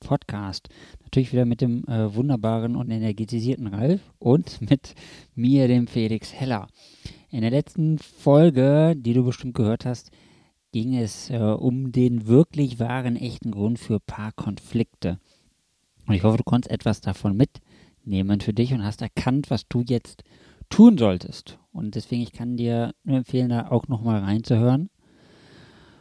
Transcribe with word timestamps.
Podcast. 0.00 0.68
Natürlich 1.02 1.32
wieder 1.32 1.44
mit 1.44 1.60
dem 1.60 1.84
äh, 1.84 2.14
wunderbaren 2.14 2.76
und 2.76 2.90
energetisierten 2.90 3.66
Ralf 3.66 4.00
und 4.18 4.60
mit 4.70 4.94
mir, 5.34 5.68
dem 5.68 5.86
Felix 5.86 6.32
Heller. 6.32 6.68
In 7.30 7.42
der 7.42 7.50
letzten 7.50 7.98
Folge, 7.98 8.94
die 8.96 9.12
du 9.12 9.24
bestimmt 9.24 9.54
gehört 9.54 9.84
hast, 9.84 10.10
ging 10.72 10.96
es 10.96 11.30
äh, 11.30 11.38
um 11.38 11.92
den 11.92 12.26
wirklich 12.26 12.78
wahren, 12.78 13.16
echten 13.16 13.50
Grund 13.50 13.78
für 13.78 14.00
Paarkonflikte. 14.00 15.18
Und 16.06 16.14
ich 16.14 16.22
hoffe, 16.22 16.38
du 16.38 16.44
konntest 16.44 16.70
etwas 16.70 17.00
davon 17.00 17.36
mitnehmen 17.36 18.40
für 18.40 18.52
dich 18.52 18.72
und 18.72 18.84
hast 18.84 19.02
erkannt, 19.02 19.50
was 19.50 19.68
du 19.68 19.82
jetzt 19.86 20.24
tun 20.70 20.98
solltest. 20.98 21.58
Und 21.72 21.94
deswegen, 21.94 22.22
ich 22.22 22.32
kann 22.32 22.56
dir 22.56 22.94
nur 23.04 23.18
empfehlen, 23.18 23.50
da 23.50 23.68
auch 23.68 23.88
nochmal 23.88 24.20
reinzuhören 24.20 24.90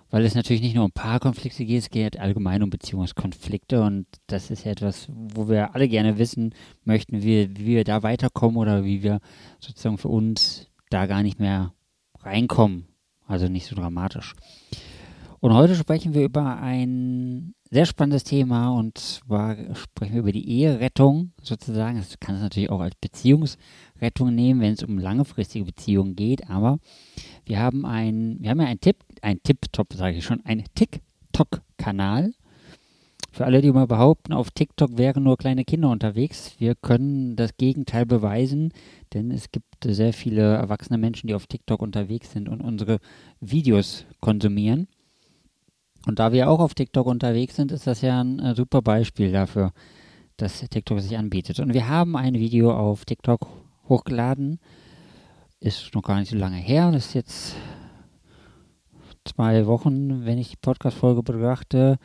weil 0.09 0.23
es 0.23 0.35
natürlich 0.35 0.61
nicht 0.61 0.75
nur 0.75 0.85
um 0.85 0.91
Paarkonflikte 0.91 1.65
geht, 1.65 1.79
es 1.79 1.89
geht 1.89 2.19
allgemein 2.19 2.63
um 2.63 2.69
Beziehungskonflikte 2.69 3.81
und 3.81 4.05
das 4.27 4.51
ist 4.51 4.65
ja 4.65 4.71
etwas, 4.71 5.07
wo 5.09 5.49
wir 5.49 5.75
alle 5.75 5.87
gerne 5.87 6.17
wissen 6.17 6.53
möchten, 6.83 7.23
wie, 7.23 7.49
wie 7.57 7.65
wir 7.65 7.83
da 7.83 8.03
weiterkommen 8.03 8.57
oder 8.57 8.85
wie 8.85 9.03
wir 9.03 9.19
sozusagen 9.59 9.97
für 9.97 10.09
uns 10.09 10.67
da 10.89 11.05
gar 11.05 11.23
nicht 11.23 11.39
mehr 11.39 11.73
reinkommen. 12.21 12.87
Also 13.25 13.49
nicht 13.49 13.67
so 13.67 13.75
dramatisch. 13.75 14.33
Und 15.39 15.53
heute 15.53 15.75
sprechen 15.75 16.13
wir 16.13 16.23
über 16.23 16.57
ein 16.57 17.53
sehr 17.69 17.85
spannendes 17.85 18.23
Thema 18.23 18.69
und 18.69 18.97
zwar 18.97 19.55
sprechen 19.75 20.13
wir 20.13 20.21
über 20.21 20.31
die 20.31 20.49
Eherettung 20.49 21.33
sozusagen. 21.41 21.97
Das 21.97 22.19
kann 22.19 22.35
es 22.35 22.41
natürlich 22.41 22.69
auch 22.69 22.79
als 22.79 22.95
Beziehungsrettung 22.95 24.33
nehmen, 24.33 24.61
wenn 24.61 24.73
es 24.73 24.83
um 24.83 24.97
langfristige 24.97 25.65
Beziehungen 25.65 26.15
geht, 26.15 26.49
aber 26.49 26.79
wir 27.45 27.59
haben 27.59 27.85
ein, 27.85 28.37
wir 28.39 28.49
haben 28.49 28.61
ja 28.61 28.67
einen 28.67 28.81
Tipp, 28.81 29.03
ein 29.23 29.41
Tipp-Top, 29.43 29.93
sage 29.93 30.17
ich 30.17 30.25
schon, 30.25 30.45
ein 30.45 30.63
TikTok-Kanal. 30.75 32.33
Für 33.31 33.45
alle, 33.45 33.61
die 33.61 33.71
mal 33.71 33.85
behaupten, 33.85 34.33
auf 34.33 34.49
TikTok 34.49 34.97
wären 34.97 35.23
nur 35.23 35.37
kleine 35.37 35.63
Kinder 35.63 35.89
unterwegs, 35.89 36.55
wir 36.57 36.73
können 36.73 37.35
das 37.35 37.55
Gegenteil 37.57 38.05
beweisen, 38.05 38.73
denn 39.13 39.29
es 39.29 39.51
gibt 39.51 39.65
sehr 39.85 40.11
viele 40.11 40.55
erwachsene 40.55 40.97
Menschen, 40.97 41.27
die 41.27 41.35
auf 41.35 41.45
TikTok 41.45 41.81
unterwegs 41.81 42.31
sind 42.31 42.49
und 42.49 42.61
unsere 42.61 42.99
Videos 43.39 44.05
konsumieren. 44.21 44.87
Und 46.07 46.19
da 46.19 46.31
wir 46.31 46.49
auch 46.49 46.59
auf 46.59 46.73
TikTok 46.73 47.05
unterwegs 47.05 47.55
sind, 47.57 47.71
ist 47.71 47.85
das 47.85 48.01
ja 48.01 48.21
ein 48.23 48.39
äh, 48.39 48.55
super 48.55 48.81
Beispiel 48.81 49.31
dafür, 49.31 49.71
dass 50.37 50.59
TikTok 50.59 51.01
sich 51.01 51.17
anbietet. 51.17 51.59
Und 51.59 51.73
wir 51.73 51.87
haben 51.87 52.15
ein 52.15 52.35
Video 52.35 52.73
auf 52.73 53.05
TikTok 53.05 53.47
hochgeladen. 53.89 54.59
Ist 55.59 55.93
noch 55.93 56.03
gar 56.03 56.19
nicht 56.19 56.31
so 56.31 56.37
lange 56.37 56.57
her. 56.57 56.91
Das 56.91 57.07
ist 57.07 57.13
jetzt 57.13 57.55
zwei 59.27 59.67
Wochen, 59.67 60.25
wenn 60.25 60.37
ich 60.37 60.49
die 60.49 60.57
Podcast-Folge 60.57 61.23
betrachte. 61.23 61.97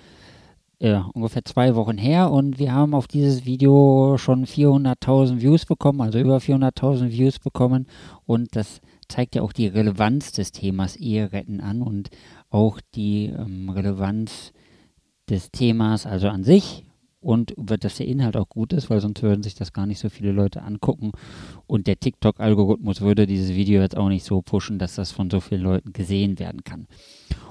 Ja, 0.78 1.08
ungefähr 1.14 1.44
zwei 1.44 1.76
Wochen 1.76 1.96
her 1.96 2.32
und 2.32 2.58
wir 2.58 2.72
haben 2.72 2.94
auf 2.94 3.06
dieses 3.06 3.44
Video 3.44 4.16
schon 4.18 4.46
400.000 4.46 5.40
Views 5.40 5.64
bekommen, 5.64 6.00
also 6.00 6.18
über 6.18 6.38
400.000 6.38 7.12
Views 7.12 7.38
bekommen 7.38 7.86
und 8.26 8.56
das 8.56 8.80
zeigt 9.08 9.36
ja 9.36 9.42
auch 9.42 9.52
die 9.52 9.68
Relevanz 9.68 10.32
des 10.32 10.50
Themas 10.50 10.96
Eheretten 10.96 11.60
an 11.60 11.82
und 11.82 12.10
auch 12.50 12.80
die 12.96 13.26
ähm, 13.26 13.68
Relevanz 13.68 14.52
des 15.30 15.52
Themas, 15.52 16.04
also 16.04 16.28
an 16.28 16.42
sich 16.42 16.84
und 17.22 17.54
dass 17.56 17.96
der 17.96 18.06
Inhalt 18.06 18.36
auch 18.36 18.48
gut 18.48 18.72
ist, 18.72 18.90
weil 18.90 19.00
sonst 19.00 19.22
würden 19.22 19.42
sich 19.42 19.54
das 19.54 19.72
gar 19.72 19.86
nicht 19.86 20.00
so 20.00 20.08
viele 20.08 20.32
Leute 20.32 20.62
angucken 20.62 21.12
und 21.66 21.86
der 21.86 21.98
TikTok-Algorithmus 21.98 23.00
würde 23.00 23.26
dieses 23.26 23.54
Video 23.54 23.80
jetzt 23.80 23.96
auch 23.96 24.08
nicht 24.08 24.24
so 24.24 24.42
pushen, 24.42 24.78
dass 24.78 24.96
das 24.96 25.12
von 25.12 25.30
so 25.30 25.40
vielen 25.40 25.62
Leuten 25.62 25.92
gesehen 25.92 26.38
werden 26.38 26.64
kann. 26.64 26.86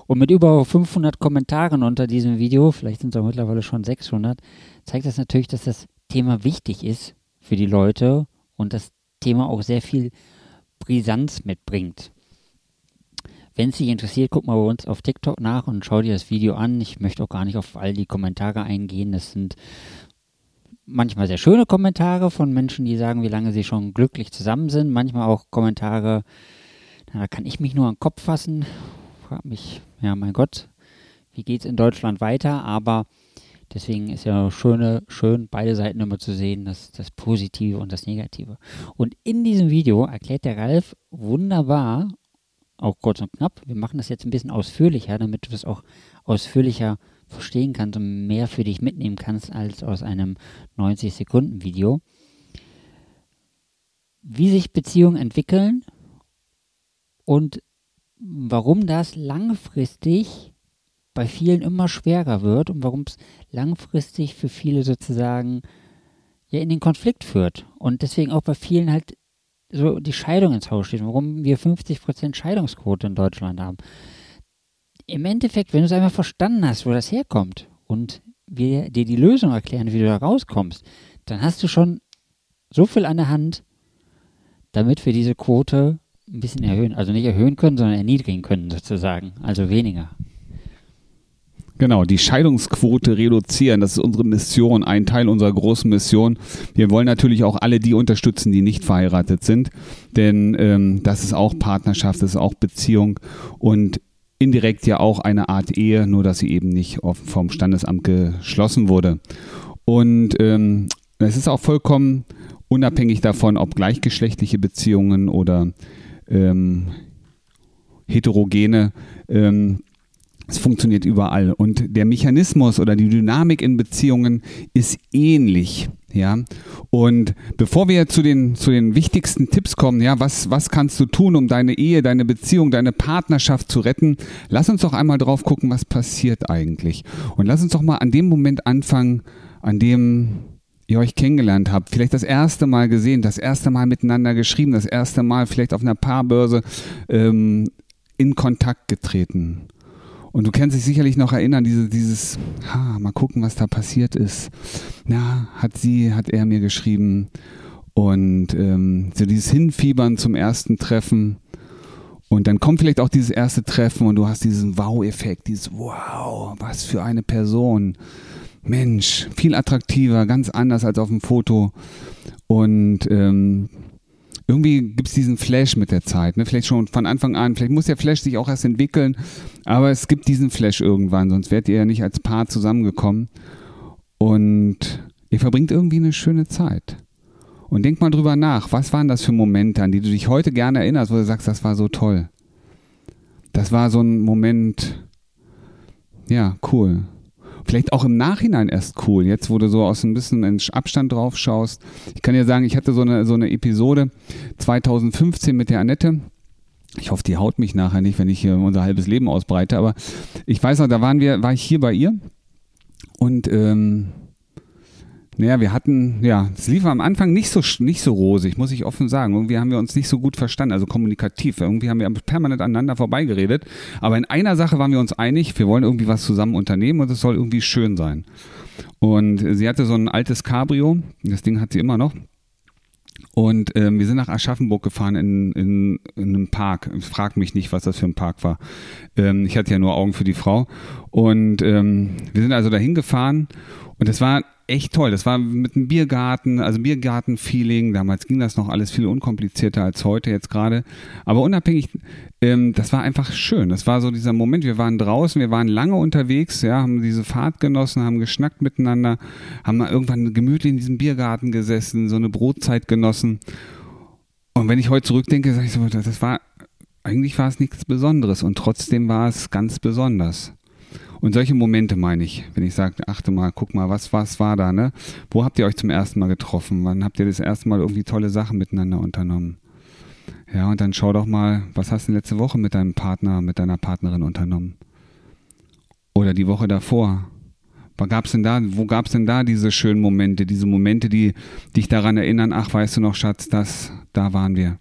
Und 0.07 0.19
mit 0.19 0.29
über 0.29 0.65
500 0.65 1.19
Kommentaren 1.19 1.83
unter 1.83 2.05
diesem 2.05 2.37
Video, 2.37 2.71
vielleicht 2.71 3.01
sind 3.01 3.15
es 3.15 3.21
auch 3.21 3.25
mittlerweile 3.25 3.61
schon 3.61 3.83
600, 3.83 4.39
zeigt 4.83 5.05
das 5.05 5.17
natürlich, 5.17 5.47
dass 5.47 5.63
das 5.63 5.87
Thema 6.09 6.43
wichtig 6.43 6.83
ist 6.83 7.15
für 7.39 7.55
die 7.55 7.65
Leute 7.65 8.27
und 8.57 8.73
das 8.73 8.91
Thema 9.21 9.47
auch 9.47 9.61
sehr 9.61 9.81
viel 9.81 10.11
Brisanz 10.79 11.45
mitbringt. 11.45 12.11
Wenn 13.55 13.69
es 13.69 13.77
dich 13.77 13.89
interessiert, 13.89 14.31
guck 14.31 14.47
mal 14.47 14.55
bei 14.55 14.69
uns 14.69 14.85
auf 14.85 15.01
TikTok 15.01 15.39
nach 15.41 15.67
und 15.67 15.83
schau 15.83 16.01
dir 16.01 16.13
das 16.13 16.29
Video 16.29 16.55
an. 16.55 16.79
Ich 16.79 16.99
möchte 16.99 17.23
auch 17.23 17.29
gar 17.29 17.45
nicht 17.45 17.57
auf 17.57 17.75
all 17.75 17.93
die 17.93 18.05
Kommentare 18.05 18.63
eingehen. 18.63 19.11
Das 19.11 19.31
sind 19.33 19.55
manchmal 20.85 21.27
sehr 21.27 21.37
schöne 21.37 21.65
Kommentare 21.65 22.31
von 22.31 22.53
Menschen, 22.53 22.85
die 22.85 22.97
sagen, 22.97 23.23
wie 23.23 23.27
lange 23.27 23.51
sie 23.51 23.63
schon 23.63 23.93
glücklich 23.93 24.31
zusammen 24.31 24.69
sind. 24.69 24.91
Manchmal 24.91 25.27
auch 25.27 25.45
Kommentare, 25.49 26.23
da 27.11 27.27
kann 27.27 27.45
ich 27.45 27.59
mich 27.59 27.75
nur 27.75 27.87
an 27.87 27.95
den 27.95 27.99
Kopf 27.99 28.21
fassen. 28.21 28.65
Frag 29.27 29.43
mich, 29.43 29.81
ja, 30.01 30.15
mein 30.15 30.33
Gott, 30.33 30.69
wie 31.33 31.43
geht 31.43 31.61
es 31.61 31.65
in 31.65 31.75
Deutschland 31.75 32.21
weiter? 32.21 32.63
Aber 32.63 33.05
deswegen 33.73 34.09
ist 34.09 34.23
ja 34.23 34.49
schöne, 34.49 35.03
schön, 35.07 35.49
beide 35.49 35.75
Seiten 35.75 35.99
immer 35.99 36.19
zu 36.19 36.33
sehen, 36.33 36.65
das, 36.65 36.91
das 36.91 37.11
Positive 37.11 37.79
und 37.79 37.91
das 37.91 38.05
Negative. 38.05 38.57
Und 38.95 39.15
in 39.23 39.43
diesem 39.43 39.69
Video 39.69 40.05
erklärt 40.05 40.45
der 40.45 40.57
Ralf 40.57 40.95
wunderbar 41.09 42.07
auch 42.81 42.99
kurz 42.99 43.21
und 43.21 43.31
knapp. 43.33 43.61
Wir 43.65 43.75
machen 43.75 43.97
das 43.97 44.09
jetzt 44.09 44.25
ein 44.25 44.31
bisschen 44.31 44.51
ausführlicher, 44.51 45.17
damit 45.17 45.45
du 45.45 45.51
das 45.51 45.65
auch 45.65 45.83
ausführlicher 46.23 46.97
verstehen 47.27 47.73
kannst 47.73 47.97
und 47.97 48.27
mehr 48.27 48.47
für 48.47 48.63
dich 48.63 48.81
mitnehmen 48.81 49.15
kannst 49.15 49.51
als 49.51 49.83
aus 49.83 50.03
einem 50.03 50.35
90-Sekunden-Video. 50.77 52.01
Wie 54.21 54.49
sich 54.49 54.73
Beziehungen 54.73 55.17
entwickeln 55.17 55.83
und 57.25 57.61
warum 58.19 58.85
das 58.85 59.15
langfristig 59.15 60.53
bei 61.13 61.27
vielen 61.27 61.61
immer 61.61 61.87
schwerer 61.87 62.41
wird 62.41 62.69
und 62.69 62.83
warum 62.83 63.03
es 63.07 63.17
langfristig 63.51 64.35
für 64.35 64.49
viele 64.49 64.83
sozusagen 64.83 65.61
ja 66.49 66.59
in 66.59 66.69
den 66.69 66.79
Konflikt 66.79 67.23
führt 67.23 67.65
und 67.79 68.01
deswegen 68.01 68.31
auch 68.31 68.41
bei 68.41 68.55
vielen 68.55 68.91
halt 68.91 69.17
so 69.71 69.99
die 69.99 70.13
Scheidung 70.13 70.53
ins 70.53 70.71
Haus 70.71 70.87
steht, 70.87 71.03
warum 71.03 71.43
wir 71.43 71.57
50% 71.57 72.35
Scheidungsquote 72.35 73.07
in 73.07 73.15
Deutschland 73.15 73.59
haben. 73.59 73.77
Im 75.07 75.25
Endeffekt, 75.25 75.73
wenn 75.73 75.81
du 75.81 75.85
es 75.85 75.91
einmal 75.91 76.09
verstanden 76.09 76.67
hast, 76.67 76.85
wo 76.85 76.91
das 76.91 77.11
herkommt 77.11 77.67
und 77.87 78.21
wir 78.47 78.89
dir 78.89 79.05
die 79.05 79.15
Lösung 79.15 79.51
erklären, 79.51 79.91
wie 79.91 79.99
du 79.99 80.05
da 80.05 80.17
rauskommst, 80.17 80.85
dann 81.25 81.41
hast 81.41 81.63
du 81.63 81.67
schon 81.67 81.99
so 82.69 82.85
viel 82.85 83.05
an 83.05 83.17
der 83.17 83.29
Hand, 83.29 83.63
damit 84.71 85.05
wir 85.05 85.13
diese 85.13 85.35
Quote 85.35 85.99
ein 86.27 86.39
bisschen 86.39 86.63
erhöhen. 86.63 86.93
Also 86.93 87.11
nicht 87.11 87.25
erhöhen 87.25 87.55
können, 87.55 87.77
sondern 87.77 87.97
erniedrigen 87.97 88.41
können 88.41 88.69
sozusagen. 88.69 89.33
Also 89.41 89.69
weniger. 89.69 90.11
Genau, 91.81 92.05
die 92.05 92.19
Scheidungsquote 92.19 93.17
reduzieren, 93.17 93.81
das 93.81 93.93
ist 93.93 93.97
unsere 93.97 94.23
Mission, 94.23 94.83
ein 94.83 95.07
Teil 95.07 95.27
unserer 95.27 95.51
großen 95.51 95.89
Mission. 95.89 96.37
Wir 96.75 96.91
wollen 96.91 97.07
natürlich 97.07 97.43
auch 97.43 97.57
alle 97.59 97.79
die 97.79 97.95
unterstützen, 97.95 98.51
die 98.51 98.61
nicht 98.61 98.85
verheiratet 98.85 99.43
sind, 99.43 99.71
denn 100.15 100.55
ähm, 100.59 101.01
das 101.01 101.23
ist 101.23 101.33
auch 101.33 101.57
Partnerschaft, 101.57 102.21
das 102.21 102.29
ist 102.29 102.35
auch 102.35 102.53
Beziehung 102.53 103.19
und 103.57 103.99
indirekt 104.37 104.85
ja 104.85 104.99
auch 104.99 105.21
eine 105.21 105.49
Art 105.49 105.75
Ehe, 105.75 106.05
nur 106.05 106.21
dass 106.21 106.37
sie 106.37 106.51
eben 106.51 106.69
nicht 106.69 106.99
vom 107.01 107.49
Standesamt 107.49 108.03
geschlossen 108.03 108.87
wurde. 108.87 109.19
Und 109.83 110.35
ähm, 110.39 110.87
es 111.17 111.35
ist 111.35 111.47
auch 111.47 111.59
vollkommen 111.59 112.25
unabhängig 112.67 113.21
davon, 113.21 113.57
ob 113.57 113.73
gleichgeschlechtliche 113.73 114.59
Beziehungen 114.59 115.29
oder 115.29 115.71
ähm, 116.27 116.89
heterogene 118.05 118.93
ähm, 119.27 119.79
es 120.51 120.57
funktioniert 120.57 121.05
überall. 121.05 121.53
Und 121.53 121.95
der 121.95 122.05
Mechanismus 122.05 122.79
oder 122.79 122.95
die 122.95 123.09
Dynamik 123.09 123.61
in 123.61 123.77
Beziehungen 123.77 124.43
ist 124.73 124.99
ähnlich. 125.11 125.89
Ja, 126.13 126.37
und 126.89 127.33
bevor 127.55 127.87
wir 127.87 128.05
zu 128.09 128.21
den, 128.21 128.55
zu 128.55 128.69
den 128.69 128.95
wichtigsten 128.95 129.49
Tipps 129.49 129.77
kommen, 129.77 130.01
ja, 130.01 130.19
was, 130.19 130.49
was 130.49 130.69
kannst 130.69 130.99
du 130.99 131.05
tun, 131.05 131.37
um 131.37 131.47
deine 131.47 131.77
Ehe, 131.77 132.01
deine 132.01 132.25
Beziehung, 132.25 132.69
deine 132.69 132.91
Partnerschaft 132.91 133.71
zu 133.71 133.79
retten? 133.79 134.17
Lass 134.49 134.67
uns 134.67 134.81
doch 134.81 134.91
einmal 134.91 135.17
drauf 135.17 135.45
gucken, 135.45 135.69
was 135.69 135.85
passiert 135.85 136.49
eigentlich. 136.49 137.05
Und 137.37 137.45
lass 137.45 137.63
uns 137.63 137.71
doch 137.71 137.81
mal 137.81 137.95
an 137.95 138.11
dem 138.11 138.27
Moment 138.27 138.67
anfangen, 138.67 139.21
an 139.61 139.79
dem 139.79 140.39
ihr 140.87 140.99
euch 140.99 141.15
kennengelernt 141.15 141.71
habt, 141.71 141.89
vielleicht 141.89 142.13
das 142.13 142.23
erste 142.23 142.67
Mal 142.67 142.89
gesehen, 142.89 143.21
das 143.21 143.37
erste 143.37 143.71
Mal 143.71 143.85
miteinander 143.85 144.33
geschrieben, 144.33 144.73
das 144.73 144.85
erste 144.85 145.23
Mal 145.23 145.45
vielleicht 145.45 145.73
auf 145.73 145.81
einer 145.81 145.95
Paarbörse 145.95 146.61
ähm, 147.07 147.69
in 148.17 148.35
Kontakt 148.35 148.89
getreten. 148.89 149.69
Und 150.31 150.47
du 150.47 150.51
kannst 150.51 150.75
dich 150.75 150.85
sicherlich 150.85 151.17
noch 151.17 151.33
erinnern, 151.33 151.63
diese, 151.63 151.89
dieses, 151.89 152.39
ha, 152.67 152.97
mal 152.99 153.11
gucken, 153.11 153.41
was 153.41 153.55
da 153.55 153.67
passiert 153.67 154.15
ist. 154.15 154.49
Na, 155.05 155.47
hat 155.55 155.77
sie, 155.77 156.13
hat 156.13 156.29
er 156.29 156.45
mir 156.45 156.59
geschrieben. 156.59 157.27
Und 157.93 158.53
ähm, 158.53 159.11
so 159.13 159.25
dieses 159.25 159.51
Hinfiebern 159.51 160.17
zum 160.17 160.35
ersten 160.35 160.77
Treffen. 160.77 161.37
Und 162.29 162.47
dann 162.47 162.59
kommt 162.59 162.79
vielleicht 162.79 163.01
auch 163.01 163.09
dieses 163.09 163.29
erste 163.29 163.63
Treffen 163.63 164.07
und 164.07 164.15
du 164.15 164.25
hast 164.25 164.45
diesen 164.45 164.77
Wow-Effekt, 164.77 165.47
dieses 165.47 165.69
Wow, 165.73 166.55
was 166.59 166.85
für 166.85 167.03
eine 167.03 167.23
Person. 167.23 167.97
Mensch, 168.63 169.27
viel 169.35 169.53
attraktiver, 169.53 170.25
ganz 170.25 170.49
anders 170.49 170.85
als 170.85 170.97
auf 170.97 171.09
dem 171.09 171.19
Foto. 171.19 171.71
Und 172.47 172.99
ähm, 173.09 173.69
irgendwie 174.51 174.81
gibt 174.81 175.07
es 175.07 175.13
diesen 175.13 175.37
Flash 175.37 175.77
mit 175.77 175.91
der 175.91 176.01
Zeit, 176.01 176.35
ne? 176.35 176.45
Vielleicht 176.45 176.67
schon 176.67 176.87
von 176.87 177.05
Anfang 177.05 177.37
an, 177.37 177.55
vielleicht 177.55 177.71
muss 177.71 177.85
der 177.85 177.95
Flash 177.95 178.19
sich 178.19 178.37
auch 178.37 178.49
erst 178.49 178.65
entwickeln, 178.65 179.15
aber 179.63 179.91
es 179.91 180.09
gibt 180.09 180.27
diesen 180.27 180.49
Flash 180.49 180.81
irgendwann, 180.81 181.29
sonst 181.29 181.51
wärt 181.51 181.69
ihr 181.69 181.77
ja 181.77 181.85
nicht 181.85 182.03
als 182.03 182.19
Paar 182.19 182.47
zusammengekommen. 182.47 183.29
Und 184.17 184.77
ihr 185.29 185.39
verbringt 185.39 185.71
irgendwie 185.71 185.95
eine 185.95 186.11
schöne 186.11 186.47
Zeit. 186.47 186.97
Und 187.69 187.83
denk 187.83 188.01
mal 188.01 188.09
drüber 188.09 188.35
nach, 188.35 188.73
was 188.73 188.91
waren 188.91 189.07
das 189.07 189.23
für 189.23 189.31
Momente, 189.31 189.81
an 189.81 189.93
die 189.93 190.01
du 190.01 190.09
dich 190.09 190.27
heute 190.27 190.51
gerne 190.51 190.79
erinnerst, 190.79 191.11
wo 191.11 191.15
du 191.15 191.23
sagst, 191.23 191.47
das 191.47 191.63
war 191.63 191.75
so 191.75 191.87
toll. 191.87 192.29
Das 193.53 193.71
war 193.71 193.89
so 193.89 194.01
ein 194.01 194.19
Moment, 194.19 195.07
ja, 196.29 196.57
cool. 196.71 197.03
Vielleicht 197.65 197.93
auch 197.93 198.05
im 198.05 198.17
Nachhinein 198.17 198.69
erst 198.69 199.07
cool, 199.07 199.25
jetzt 199.25 199.49
wo 199.49 199.57
du 199.57 199.67
so 199.67 199.83
aus 199.83 200.03
ein 200.03 200.13
bisschen 200.13 200.59
Abstand 200.71 201.11
drauf 201.11 201.37
schaust. 201.37 201.81
Ich 202.15 202.21
kann 202.21 202.33
dir 202.33 202.45
sagen, 202.45 202.65
ich 202.65 202.75
hatte 202.75 202.93
so 202.93 203.01
eine, 203.01 203.25
so 203.25 203.33
eine 203.33 203.51
Episode 203.51 204.09
2015 204.57 205.55
mit 205.55 205.69
der 205.69 205.79
Annette. 205.79 206.19
Ich 206.97 207.11
hoffe, 207.11 207.23
die 207.23 207.37
haut 207.37 207.59
mich 207.59 207.73
nachher 207.73 208.01
nicht, 208.01 208.19
wenn 208.19 208.29
ich 208.29 208.41
hier 208.41 208.57
unser 208.57 208.81
halbes 208.81 209.07
Leben 209.07 209.29
ausbreite. 209.29 209.77
Aber 209.77 209.93
ich 210.45 210.61
weiß 210.61 210.79
noch, 210.79 210.87
da 210.87 211.01
waren 211.01 211.19
wir, 211.19 211.41
war 211.41 211.53
ich 211.53 211.61
hier 211.61 211.79
bei 211.79 211.93
ihr 211.93 212.13
und 213.17 213.47
ähm, 213.47 214.09
naja, 215.41 215.59
wir 215.59 215.73
hatten, 215.73 216.23
ja, 216.23 216.49
es 216.55 216.67
lief 216.67 216.85
am 216.85 217.01
Anfang 217.01 217.33
nicht 217.33 217.49
so, 217.49 217.61
nicht 217.83 218.01
so 218.01 218.13
rosig, 218.13 218.59
muss 218.59 218.71
ich 218.71 218.85
offen 218.85 219.09
sagen. 219.09 219.33
Irgendwie 219.33 219.57
haben 219.57 219.71
wir 219.71 219.79
uns 219.79 219.95
nicht 219.95 220.07
so 220.07 220.19
gut 220.19 220.37
verstanden, 220.37 220.71
also 220.71 220.85
kommunikativ. 220.85 221.59
Irgendwie 221.59 221.89
haben 221.89 221.99
wir 221.99 222.07
permanent 222.11 222.61
aneinander 222.61 222.95
vorbeigeredet. 222.95 223.65
Aber 224.01 224.17
in 224.17 224.25
einer 224.25 224.55
Sache 224.55 224.77
waren 224.77 224.91
wir 224.91 224.99
uns 224.99 225.13
einig, 225.13 225.57
wir 225.57 225.67
wollen 225.67 225.83
irgendwie 225.83 226.07
was 226.07 226.23
zusammen 226.23 226.53
unternehmen 226.53 226.99
und 226.99 227.09
es 227.09 227.21
soll 227.21 227.33
irgendwie 227.33 227.61
schön 227.61 227.97
sein. 227.97 228.25
Und 228.99 229.39
sie 229.55 229.67
hatte 229.67 229.85
so 229.85 229.95
ein 229.95 230.09
altes 230.09 230.43
Cabrio, 230.43 230.99
das 231.23 231.41
Ding 231.41 231.59
hat 231.59 231.73
sie 231.73 231.79
immer 231.79 231.97
noch. 231.97 232.13
Und 233.33 233.71
ähm, 233.75 233.97
wir 233.97 234.05
sind 234.05 234.17
nach 234.17 234.29
Aschaffenburg 234.29 234.83
gefahren 234.83 235.15
in, 235.15 235.51
in, 235.53 235.99
in 236.15 236.35
einem 236.35 236.47
Park. 236.49 236.91
Ich 236.95 237.05
frage 237.05 237.39
mich 237.39 237.55
nicht, 237.55 237.71
was 237.71 237.83
das 237.83 237.97
für 237.97 238.05
ein 238.05 238.13
Park 238.13 238.43
war. 238.43 238.59
Ähm, 239.17 239.47
ich 239.47 239.57
hatte 239.57 239.71
ja 239.71 239.79
nur 239.79 239.95
Augen 239.95 240.13
für 240.13 240.23
die 240.23 240.33
Frau. 240.33 240.67
Und 241.09 241.63
ähm, 241.63 242.11
wir 242.31 242.43
sind 242.43 242.51
also 242.51 242.69
dahin 242.69 242.93
gefahren 242.93 243.47
und 243.97 244.07
es 244.07 244.21
war 244.21 244.43
echt 244.71 244.93
toll. 244.93 245.11
Das 245.11 245.25
war 245.25 245.37
mit 245.37 245.75
einem 245.75 245.87
Biergarten, 245.87 246.59
also 246.59 246.79
Biergarten-Feeling. 246.79 247.93
Damals 247.93 248.25
ging 248.25 248.39
das 248.39 248.57
noch 248.57 248.69
alles 248.69 248.89
viel 248.89 249.05
unkomplizierter 249.05 249.83
als 249.83 250.05
heute 250.05 250.31
jetzt 250.31 250.49
gerade. 250.49 250.83
Aber 251.25 251.41
unabhängig, 251.41 251.89
ähm, 252.41 252.73
das 252.73 252.93
war 252.93 253.01
einfach 253.01 253.31
schön. 253.31 253.69
Das 253.69 253.85
war 253.85 254.01
so 254.01 254.09
dieser 254.09 254.33
Moment. 254.33 254.63
Wir 254.63 254.77
waren 254.77 254.97
draußen, 254.97 255.39
wir 255.39 255.51
waren 255.51 255.67
lange 255.67 255.95
unterwegs, 255.95 256.61
ja, 256.61 256.81
haben 256.81 257.01
diese 257.01 257.23
Fahrt 257.23 257.59
genossen, 257.59 258.03
haben 258.03 258.19
geschnackt 258.19 258.61
miteinander, 258.61 259.17
haben 259.63 259.81
irgendwann 259.81 260.33
gemütlich 260.33 260.71
in 260.71 260.77
diesem 260.77 260.97
Biergarten 260.97 261.51
gesessen, 261.51 262.09
so 262.09 262.15
eine 262.15 262.29
Brotzeit 262.29 262.87
genossen. 262.87 263.39
Und 264.53 264.69
wenn 264.69 264.79
ich 264.79 264.89
heute 264.89 265.07
zurückdenke, 265.07 265.53
sage 265.53 265.65
ich 265.65 265.73
so, 265.73 265.85
das 265.85 266.21
war, 266.21 266.41
eigentlich 267.03 267.37
war 267.37 267.47
es 267.47 267.59
nichts 267.59 267.85
Besonderes 267.85 268.43
und 268.43 268.57
trotzdem 268.57 269.07
war 269.07 269.27
es 269.27 269.49
ganz 269.49 269.79
besonders. 269.79 270.53
Und 271.21 271.33
solche 271.33 271.53
Momente 271.53 271.95
meine 271.95 272.23
ich, 272.23 272.43
wenn 272.55 272.63
ich 272.63 272.73
sage, 272.73 273.07
achte 273.07 273.29
mal, 273.31 273.51
guck 273.51 273.75
mal, 273.75 273.89
was, 273.89 274.11
was 274.11 274.39
war 274.39 274.55
da, 274.55 274.73
ne? 274.73 274.91
Wo 275.29 275.45
habt 275.45 275.59
ihr 275.59 275.67
euch 275.67 275.77
zum 275.77 275.91
ersten 275.91 276.19
Mal 276.19 276.27
getroffen? 276.27 276.83
Wann 276.83 277.03
habt 277.03 277.19
ihr 277.19 277.27
das 277.27 277.39
erste 277.39 277.69
Mal 277.69 277.79
irgendwie 277.79 278.03
tolle 278.03 278.29
Sachen 278.29 278.57
miteinander 278.57 278.99
unternommen? 278.99 279.57
Ja, 280.53 280.69
und 280.69 280.81
dann 280.81 280.93
schau 280.93 281.13
doch 281.13 281.27
mal, 281.27 281.63
was 281.75 281.91
hast 281.91 282.07
du 282.07 282.11
letzte 282.11 282.39
Woche 282.39 282.57
mit 282.57 282.73
deinem 282.73 282.95
Partner, 282.95 283.41
mit 283.41 283.59
deiner 283.59 283.77
Partnerin 283.77 284.23
unternommen? 284.23 284.77
Oder 286.13 286.33
die 286.33 286.47
Woche 286.47 286.67
davor? 286.67 287.29
Was 287.97 288.09
gab's 288.09 288.31
denn 288.31 288.41
da, 288.41 288.59
wo 288.63 288.85
gab 288.85 289.05
es 289.05 289.11
denn 289.11 289.27
da 289.27 289.43
diese 289.43 289.71
schönen 289.71 290.01
Momente, 290.01 290.47
diese 290.47 290.65
Momente, 290.65 291.07
die 291.07 291.33
dich 291.75 291.87
daran 291.87 292.17
erinnern, 292.17 292.51
ach, 292.51 292.73
weißt 292.73 292.97
du 292.97 293.01
noch, 293.01 293.13
Schatz, 293.13 293.47
das, 293.47 293.91
da 294.11 294.33
waren 294.33 294.55
wir. 294.55 294.79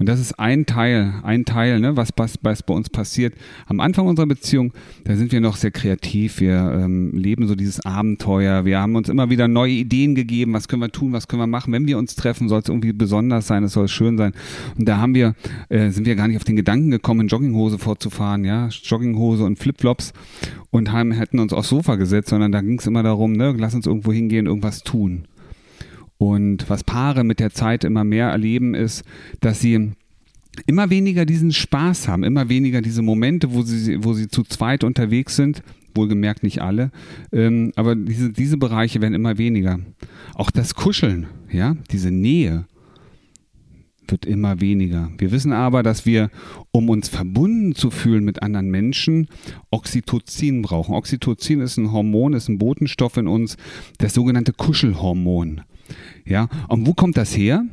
Und 0.00 0.08
das 0.08 0.18
ist 0.18 0.38
ein 0.38 0.64
Teil, 0.64 1.12
ein 1.22 1.44
Teil, 1.44 1.78
ne, 1.78 1.94
was, 1.94 2.08
was, 2.16 2.38
was 2.40 2.62
bei 2.62 2.72
uns 2.72 2.88
passiert. 2.88 3.34
Am 3.66 3.80
Anfang 3.80 4.06
unserer 4.06 4.24
Beziehung, 4.26 4.72
da 5.04 5.14
sind 5.14 5.30
wir 5.30 5.42
noch 5.42 5.56
sehr 5.56 5.72
kreativ. 5.72 6.40
Wir 6.40 6.80
ähm, 6.80 7.12
leben 7.12 7.46
so 7.46 7.54
dieses 7.54 7.84
Abenteuer. 7.84 8.64
Wir 8.64 8.80
haben 8.80 8.96
uns 8.96 9.10
immer 9.10 9.28
wieder 9.28 9.46
neue 9.46 9.72
Ideen 9.72 10.14
gegeben. 10.14 10.54
Was 10.54 10.68
können 10.68 10.80
wir 10.80 10.88
tun? 10.88 11.12
Was 11.12 11.28
können 11.28 11.42
wir 11.42 11.46
machen? 11.46 11.74
Wenn 11.74 11.86
wir 11.86 11.98
uns 11.98 12.14
treffen, 12.14 12.48
soll 12.48 12.60
es 12.60 12.68
irgendwie 12.70 12.94
besonders 12.94 13.46
sein. 13.46 13.62
Es 13.62 13.74
soll 13.74 13.88
schön 13.88 14.16
sein. 14.16 14.32
Und 14.78 14.88
da 14.88 14.96
haben 14.96 15.14
wir, 15.14 15.34
äh, 15.68 15.90
sind 15.90 16.06
wir 16.06 16.16
gar 16.16 16.28
nicht 16.28 16.38
auf 16.38 16.44
den 16.44 16.56
Gedanken 16.56 16.90
gekommen, 16.90 17.20
in 17.20 17.28
Jogginghose 17.28 17.78
vorzufahren, 17.78 18.46
ja, 18.46 18.68
Jogginghose 18.68 19.44
und 19.44 19.58
Flipflops 19.58 20.14
und 20.70 20.92
haben, 20.92 21.12
hätten 21.12 21.38
uns 21.38 21.52
aufs 21.52 21.68
Sofa 21.68 21.96
gesetzt, 21.96 22.30
sondern 22.30 22.52
da 22.52 22.62
ging 22.62 22.78
es 22.78 22.86
immer 22.86 23.02
darum, 23.02 23.34
ne, 23.34 23.54
lass 23.58 23.74
uns 23.74 23.84
irgendwo 23.84 24.14
hingehen, 24.14 24.46
irgendwas 24.46 24.82
tun. 24.82 25.26
Und 26.20 26.68
was 26.68 26.84
Paare 26.84 27.24
mit 27.24 27.40
der 27.40 27.50
Zeit 27.50 27.82
immer 27.82 28.04
mehr 28.04 28.28
erleben, 28.28 28.74
ist, 28.74 29.04
dass 29.40 29.60
sie 29.60 29.92
immer 30.66 30.90
weniger 30.90 31.24
diesen 31.24 31.50
Spaß 31.50 32.08
haben, 32.08 32.24
immer 32.24 32.50
weniger 32.50 32.82
diese 32.82 33.00
Momente, 33.00 33.54
wo 33.54 33.62
sie, 33.62 34.04
wo 34.04 34.12
sie 34.12 34.28
zu 34.28 34.42
zweit 34.42 34.84
unterwegs 34.84 35.34
sind. 35.34 35.62
Wohlgemerkt 35.94 36.42
nicht 36.42 36.60
alle, 36.60 36.90
ähm, 37.32 37.72
aber 37.74 37.96
diese, 37.96 38.30
diese 38.30 38.58
Bereiche 38.58 39.00
werden 39.00 39.14
immer 39.14 39.38
weniger. 39.38 39.80
Auch 40.34 40.50
das 40.50 40.74
Kuscheln, 40.74 41.26
ja, 41.50 41.74
diese 41.90 42.10
Nähe 42.10 42.66
wird 44.06 44.26
immer 44.26 44.60
weniger. 44.60 45.10
Wir 45.16 45.32
wissen 45.32 45.52
aber, 45.52 45.82
dass 45.82 46.04
wir, 46.04 46.30
um 46.70 46.90
uns 46.90 47.08
verbunden 47.08 47.74
zu 47.74 47.90
fühlen 47.90 48.24
mit 48.24 48.42
anderen 48.42 48.70
Menschen, 48.70 49.28
Oxytocin 49.70 50.60
brauchen. 50.60 50.94
Oxytocin 50.94 51.60
ist 51.60 51.78
ein 51.78 51.92
Hormon, 51.92 52.34
ist 52.34 52.48
ein 52.50 52.58
Botenstoff 52.58 53.16
in 53.16 53.26
uns, 53.26 53.56
das 53.96 54.12
sogenannte 54.12 54.52
Kuschelhormon. 54.52 55.62
Ja, 56.24 56.48
und 56.68 56.86
wo 56.86 56.94
kommt 56.94 57.16
das 57.16 57.36
her? 57.36 57.64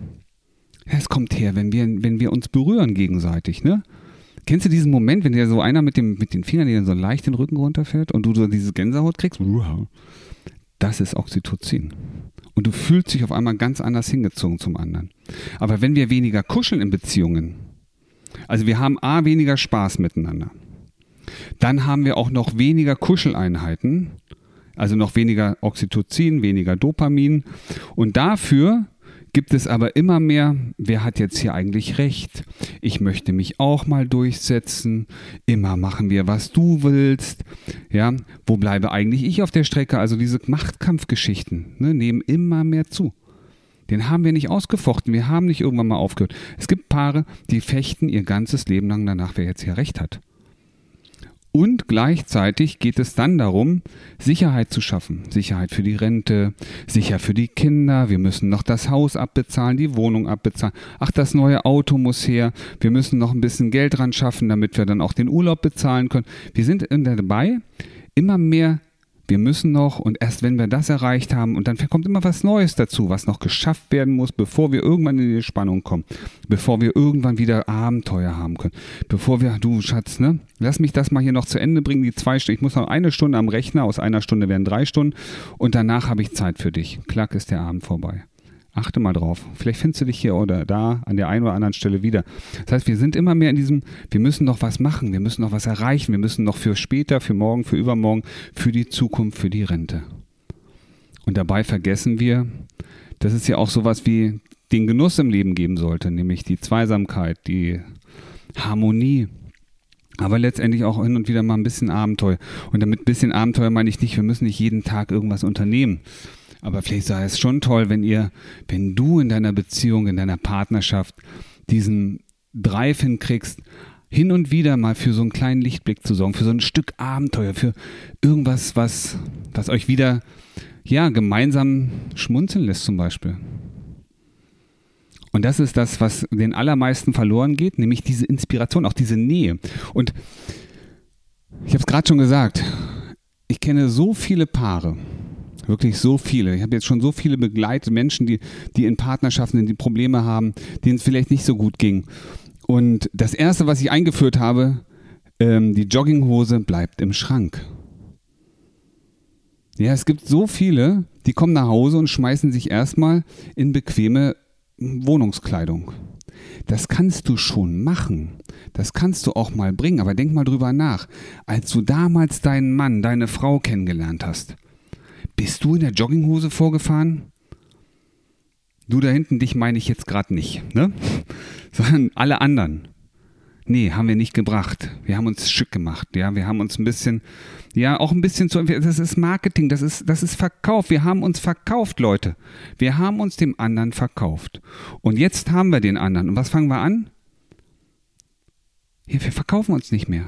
Es 0.86 1.10
kommt 1.10 1.38
her, 1.38 1.56
wenn 1.56 1.72
wir, 1.72 1.86
wenn 1.86 2.20
wir 2.20 2.32
uns 2.32 2.48
berühren 2.48 2.94
gegenseitig, 2.94 3.64
ne? 3.64 3.84
Kennst 4.46 4.66
du 4.66 4.70
diesen 4.70 4.92
Moment, 4.92 5.26
wenn 5.26 5.34
dir 5.34 5.46
so 5.48 5.60
einer 5.60 5.82
mit, 5.82 5.98
dem, 5.98 6.16
mit 6.16 6.34
den 6.34 6.46
Fingern, 6.46 6.68
die 6.68 6.86
so 6.86 6.94
leicht 6.94 7.28
den 7.28 7.34
Rücken 7.34 7.58
runterfährt 7.58 8.14
und 8.14 8.26
du 8.26 8.34
so 8.34 8.48
diese 8.48 8.72
Gänsehaut 8.72 9.18
kriegst? 9.18 9.42
Das 10.80 11.02
ist 11.02 11.18
Oxytocin. 11.18 11.94
Und 12.56 12.66
du 12.66 12.72
fühlst 12.72 13.14
dich 13.14 13.26
auf 13.26 13.34
einmal 13.34 13.58
ganz 13.58 13.82
anders 13.82 14.10
hingezogen 14.10 14.58
zum 14.58 14.78
anderen. 14.78 15.10
Aber 15.60 15.82
wenn 15.82 15.96
wir 15.96 16.10
weniger 16.10 16.44
kuscheln 16.44 16.80
in 16.80 16.90
Beziehungen, 16.90 17.56
also 18.48 18.66
wir 18.66 18.80
haben 18.80 18.98
A, 19.00 19.26
weniger 19.26 19.58
Spaß 19.58 20.00
miteinander. 20.00 20.52
Dann 21.60 21.86
haben 21.86 22.06
wir 22.06 22.16
auch 22.16 22.30
noch 22.30 22.58
weniger 22.58 22.96
Kuscheleinheiten 22.96 24.12
also 24.78 24.96
noch 24.96 25.16
weniger 25.16 25.58
Oxytocin, 25.62 26.42
weniger 26.42 26.76
Dopamin. 26.76 27.44
Und 27.96 28.16
dafür 28.16 28.86
gibt 29.34 29.54
es 29.54 29.68
aber 29.68 29.96
immer 29.96 30.20
mehr, 30.20 30.56
wer 30.78 31.04
hat 31.04 31.20
jetzt 31.20 31.38
hier 31.38 31.54
eigentlich 31.54 31.98
recht? 31.98 32.44
Ich 32.82 33.02
möchte 33.02 33.34
mich 33.34 33.60
auch 33.60 33.86
mal 33.86 34.08
durchsetzen. 34.08 35.08
Immer 35.46 35.78
machen 35.78 36.10
wir, 36.10 36.28
was 36.28 36.52
du 36.52 36.84
willst. 36.84 37.44
Ja, 37.92 38.14
wo 38.46 38.58
bleibe 38.58 38.92
eigentlich 38.92 39.24
ich 39.24 39.42
auf 39.42 39.52
der 39.52 39.64
Strecke? 39.64 40.00
Also 40.00 40.16
diese 40.16 40.40
Machtkampfgeschichten 40.46 41.76
ne, 41.80 41.94
nehmen 41.94 42.22
immer 42.22 42.64
mehr 42.64 42.86
zu. 42.86 43.14
Den 43.90 44.10
haben 44.10 44.24
wir 44.24 44.34
nicht 44.34 44.50
ausgefochten. 44.50 45.14
Wir 45.14 45.28
haben 45.28 45.46
nicht 45.46 45.62
irgendwann 45.62 45.88
mal 45.88 45.98
aufgehört. 45.98 46.36
Es 46.58 46.68
gibt 46.68 46.90
Paare, 46.90 47.26
die 47.50 47.62
fechten 47.62 48.10
ihr 48.10 48.24
ganzes 48.24 48.68
Leben 48.68 48.90
lang 48.90 49.06
danach, 49.06 49.34
wer 49.36 49.46
jetzt 49.46 49.64
hier 49.64 49.78
recht 49.78 50.02
hat. 50.02 50.20
Und 51.58 51.88
gleichzeitig 51.88 52.78
geht 52.78 53.00
es 53.00 53.16
dann 53.16 53.40
darum, 53.40 53.82
Sicherheit 54.20 54.70
zu 54.70 54.80
schaffen. 54.80 55.24
Sicherheit 55.32 55.72
für 55.72 55.82
die 55.82 55.96
Rente, 55.96 56.54
sicher 56.86 57.18
für 57.18 57.34
die 57.34 57.48
Kinder. 57.48 58.12
Wir 58.12 58.20
müssen 58.20 58.48
noch 58.48 58.62
das 58.62 58.92
Haus 58.92 59.16
abbezahlen, 59.16 59.76
die 59.76 59.96
Wohnung 59.96 60.28
abbezahlen. 60.28 60.76
Ach, 61.00 61.10
das 61.10 61.34
neue 61.34 61.66
Auto 61.66 61.98
muss 61.98 62.28
her. 62.28 62.54
Wir 62.80 62.92
müssen 62.92 63.18
noch 63.18 63.34
ein 63.34 63.42
bisschen 63.42 63.72
Geld 63.72 63.98
dran 63.98 64.14
schaffen, 64.14 64.50
damit 64.50 64.78
wir 64.78 64.86
dann 64.86 65.02
auch 65.02 65.14
den 65.14 65.30
Urlaub 65.30 65.64
bezahlen 65.64 66.10
können. 66.10 66.28
Wir 66.54 66.64
sind 66.64 66.86
dabei, 66.92 67.58
immer 68.14 68.38
mehr 68.38 68.80
wir 69.28 69.38
müssen 69.38 69.72
noch 69.72 70.00
und 70.00 70.18
erst 70.22 70.44
wenn 70.44 70.58
wir 70.58 70.68
das 70.68 70.90
erreicht 70.90 71.34
haben 71.34 71.56
und 71.56 71.68
dann 71.68 71.78
kommt 71.90 72.06
immer 72.06 72.24
was 72.24 72.44
Neues 72.44 72.76
dazu, 72.76 73.10
was 73.10 73.28
noch 73.28 73.40
geschafft 73.40 73.92
werden 73.92 74.14
muss, 74.16 74.32
bevor 74.32 74.72
wir 74.72 74.82
irgendwann 74.84 75.20
in 75.20 75.36
die 75.36 75.44
Spannung 75.44 75.84
kommen, 75.84 76.06
bevor 76.48 76.82
wir 76.82 76.96
irgendwann 76.96 77.38
wieder 77.38 77.68
Abenteuer 77.68 78.38
haben 78.38 78.58
können, 78.58 78.74
bevor 79.10 79.42
wir, 79.42 79.58
du 79.60 79.82
Schatz, 79.82 80.20
ne, 80.20 80.40
lass 80.60 80.80
mich 80.80 80.94
das 80.94 81.12
mal 81.12 81.24
hier 81.24 81.34
noch 81.34 81.46
zu 81.46 81.60
Ende 81.60 81.82
bringen, 81.82 82.04
die 82.04 82.14
zwei 82.14 82.40
Stunden, 82.40 82.58
ich 82.58 82.62
muss 82.62 82.76
noch 82.76 82.88
eine 82.88 83.12
Stunde 83.12 83.38
am 83.38 83.50
Rechner, 83.50 83.84
aus 83.84 84.00
einer 84.00 84.22
Stunde 84.22 84.50
werden 84.50 84.66
drei 84.66 84.86
Stunden 84.86 85.16
und 85.58 85.76
danach 85.76 86.08
habe 86.08 86.22
ich 86.22 86.34
Zeit 86.34 86.60
für 86.60 86.72
dich. 86.72 87.00
Klack 87.08 87.36
ist 87.36 87.52
der 87.52 87.62
Abend 87.62 87.84
vorbei. 87.84 88.24
Achte 88.78 89.00
mal 89.00 89.14
drauf. 89.14 89.44
Vielleicht 89.56 89.80
findest 89.80 90.02
du 90.02 90.06
dich 90.06 90.20
hier 90.20 90.36
oder 90.36 90.64
da 90.64 91.02
an 91.08 91.18
der 91.18 91.30
einen 91.30 91.44
oder 91.44 91.54
anderen 91.54 91.74
Stelle 91.74 92.04
wieder. 92.04 92.24
Das 92.68 92.74
heißt, 92.74 92.88
wir 92.88 92.96
sind 92.96 93.16
immer 93.16 93.34
mehr 93.34 93.50
in 93.50 93.56
diesem, 93.56 93.82
wir 94.12 94.20
müssen 94.20 94.46
noch 94.46 94.62
was 94.62 94.80
machen, 94.80 95.14
wir 95.14 95.20
müssen 95.20 95.42
noch 95.42 95.52
was 95.52 95.66
erreichen, 95.66 96.12
wir 96.12 96.20
müssen 96.20 96.44
noch 96.44 96.58
für 96.58 96.76
später, 96.76 97.20
für 97.20 97.34
morgen, 97.34 97.64
für 97.64 97.76
übermorgen, 97.76 98.22
für 98.54 98.72
die 98.72 98.88
Zukunft, 98.88 99.40
für 99.40 99.50
die 99.50 99.64
Rente. 99.64 100.04
Und 101.26 101.38
dabei 101.38 101.64
vergessen 101.64 102.20
wir, 102.20 102.46
dass 103.18 103.34
es 103.34 103.48
ja 103.48 103.58
auch 103.58 103.72
sowas 103.72 104.06
wie 104.06 104.42
den 104.72 104.86
Genuss 104.86 105.18
im 105.18 105.32
Leben 105.32 105.56
geben 105.56 105.78
sollte, 105.78 106.12
nämlich 106.12 106.44
die 106.44 106.60
Zweisamkeit, 106.60 107.40
die 107.48 107.82
Harmonie. 108.56 109.28
Aber 110.20 110.38
letztendlich 110.38 110.84
auch 110.84 111.02
hin 111.02 111.16
und 111.16 111.28
wieder 111.28 111.42
mal 111.42 111.56
ein 111.56 111.64
bisschen 111.64 111.90
Abenteuer. 111.90 112.38
Und 112.72 112.82
damit 112.84 113.02
ein 113.02 113.06
bisschen 113.06 113.32
Abenteuer 113.32 113.72
meine 113.72 113.90
ich 113.90 114.02
nicht, 114.02 114.16
wir 114.18 114.24
müssen 114.24 114.46
nicht 114.46 114.60
jeden 114.60 114.84
Tag 114.84 115.10
irgendwas 115.10 115.44
unternehmen. 115.44 116.02
Aber 116.62 116.82
vielleicht 116.82 117.08
sei 117.08 117.24
es 117.24 117.40
schon 117.40 117.62
toll, 117.62 117.90
wenn 117.90 118.04
ihr, 118.04 118.32
wenn 118.68 118.96
du 118.96 119.20
in 119.20 119.30
deiner 119.30 119.54
Beziehung, 119.54 120.08
in 120.08 120.18
deiner 120.18 120.38
Partnerschaft 120.38 121.16
diesen 121.70 122.22
Drive 122.54 123.02
hinkriegst, 123.02 123.62
hin 124.10 124.32
und 124.32 124.52
wieder 124.52 124.78
mal 124.78 124.96
für 124.96 125.14
so 125.14 125.22
einen 125.22 125.32
kleinen 125.32 125.62
Lichtblick 125.62 126.06
zu 126.06 126.16
sorgen, 126.16 126.34
für 126.34 126.46
so 126.46 126.50
ein 126.50 126.62
Stück 126.62 126.94
Abenteuer, 126.98 127.54
für 127.54 127.74
irgendwas, 128.24 128.76
was, 128.76 129.18
was 129.54 129.70
euch 129.70 129.88
wieder, 129.88 130.22
ja, 130.84 131.10
gemeinsam 131.10 131.90
schmunzeln 132.16 132.66
lässt 132.66 132.86
zum 132.86 132.96
Beispiel. 132.96 133.36
Und 135.34 135.44
das 135.44 135.60
ist 135.60 135.76
das, 135.78 136.00
was 136.00 136.26
den 136.32 136.54
allermeisten 136.54 137.14
verloren 137.14 137.58
geht, 137.58 137.78
nämlich 137.78 138.02
diese 138.02 138.26
Inspiration, 138.26 138.86
auch 138.86 138.94
diese 138.94 139.18
Nähe. 139.18 139.60
Und 139.94 140.14
ich 141.66 141.74
habe 141.74 141.80
es 141.80 141.86
gerade 141.86 142.08
schon 142.08 142.18
gesagt, 142.18 142.64
ich 143.48 143.60
kenne 143.60 143.90
so 143.90 144.14
viele 144.14 144.46
Paare, 144.46 144.98
wirklich 145.68 145.98
so 145.98 146.18
viele. 146.18 146.56
Ich 146.56 146.62
habe 146.62 146.76
jetzt 146.76 146.86
schon 146.86 147.02
so 147.02 147.12
viele 147.12 147.38
begleitet, 147.38 147.92
Menschen, 147.92 148.28
die, 148.28 148.40
die 148.76 148.86
in 148.86 148.98
Partnerschaften, 148.98 149.66
die 149.66 149.74
Probleme 149.74 150.24
haben, 150.24 150.54
denen 150.86 150.98
es 150.98 151.04
vielleicht 151.04 151.32
nicht 151.32 151.46
so 151.46 151.56
gut 151.56 151.78
ging. 151.80 152.06
Und 152.68 153.10
das 153.14 153.34
Erste, 153.34 153.68
was 153.68 153.82
ich 153.82 153.92
eingeführt 153.92 154.40
habe, 154.40 154.86
ähm, 155.40 155.74
die 155.74 155.84
Jogginghose 155.84 156.60
bleibt 156.60 157.02
im 157.02 157.14
Schrank. 157.14 157.66
Ja, 159.78 159.94
es 159.94 160.06
gibt 160.06 160.28
so 160.28 160.48
viele, 160.48 161.06
die 161.26 161.34
kommen 161.34 161.54
nach 161.54 161.68
Hause 161.68 161.98
und 161.98 162.10
schmeißen 162.10 162.52
sich 162.52 162.72
erstmal 162.72 163.24
in 163.56 163.74
bequeme 163.74 164.36
Wohnungskleidung. 164.78 165.92
Das 166.66 166.88
kannst 166.88 167.30
du 167.30 167.38
schon 167.38 167.84
machen. 167.84 168.40
Das 168.74 168.94
kannst 168.94 169.28
du 169.28 169.34
auch 169.34 169.54
mal 169.54 169.74
bringen, 169.74 170.00
aber 170.00 170.16
denk 170.16 170.34
mal 170.34 170.44
drüber 170.44 170.74
nach. 170.74 171.08
Als 171.46 171.72
du 171.72 171.82
damals 171.82 172.42
deinen 172.42 172.76
Mann, 172.76 173.02
deine 173.02 173.28
Frau 173.28 173.60
kennengelernt 173.60 174.26
hast, 174.26 174.56
bist 175.38 175.64
du 175.64 175.76
in 175.76 175.82
der 175.82 175.92
Jogginghose 175.92 176.50
vorgefahren? 176.50 177.32
Du 178.90 179.00
da 179.00 179.10
hinten, 179.10 179.40
dich 179.40 179.56
meine 179.56 179.78
ich 179.78 179.88
jetzt 179.88 180.08
gerade 180.08 180.34
nicht, 180.34 180.76
ne? 180.76 180.92
Sondern 181.72 182.12
alle 182.16 182.42
anderen. 182.42 182.90
Nee, 183.66 183.92
haben 183.92 184.08
wir 184.08 184.16
nicht 184.16 184.34
gebracht. 184.34 184.96
Wir 185.04 185.18
haben 185.18 185.28
uns 185.28 185.52
schick 185.52 185.72
gemacht, 185.72 186.16
ja. 186.16 186.36
Wir 186.36 186.48
haben 186.48 186.62
uns 186.62 186.80
ein 186.80 186.86
bisschen, 186.86 187.22
ja, 187.76 188.00
auch 188.00 188.14
ein 188.14 188.22
bisschen 188.22 188.50
zu, 188.50 188.64
das 188.64 188.98
ist 188.98 189.18
Marketing, 189.18 189.68
das 189.68 189.82
ist, 189.82 190.10
das 190.10 190.24
ist 190.24 190.36
Verkauf. 190.36 190.90
Wir 190.90 191.04
haben 191.04 191.22
uns 191.22 191.40
verkauft, 191.40 192.00
Leute. 192.00 192.38
Wir 192.78 192.98
haben 192.98 193.20
uns 193.20 193.36
dem 193.36 193.60
anderen 193.60 193.92
verkauft. 193.92 194.62
Und 195.02 195.20
jetzt 195.20 195.52
haben 195.52 195.70
wir 195.70 195.82
den 195.82 195.98
anderen. 195.98 196.30
Und 196.30 196.36
was 196.38 196.50
fangen 196.50 196.70
wir 196.70 196.80
an? 196.80 197.10
Ja, 199.06 199.22
wir 199.22 199.32
verkaufen 199.34 199.74
uns 199.74 199.92
nicht 199.92 200.08
mehr. 200.08 200.28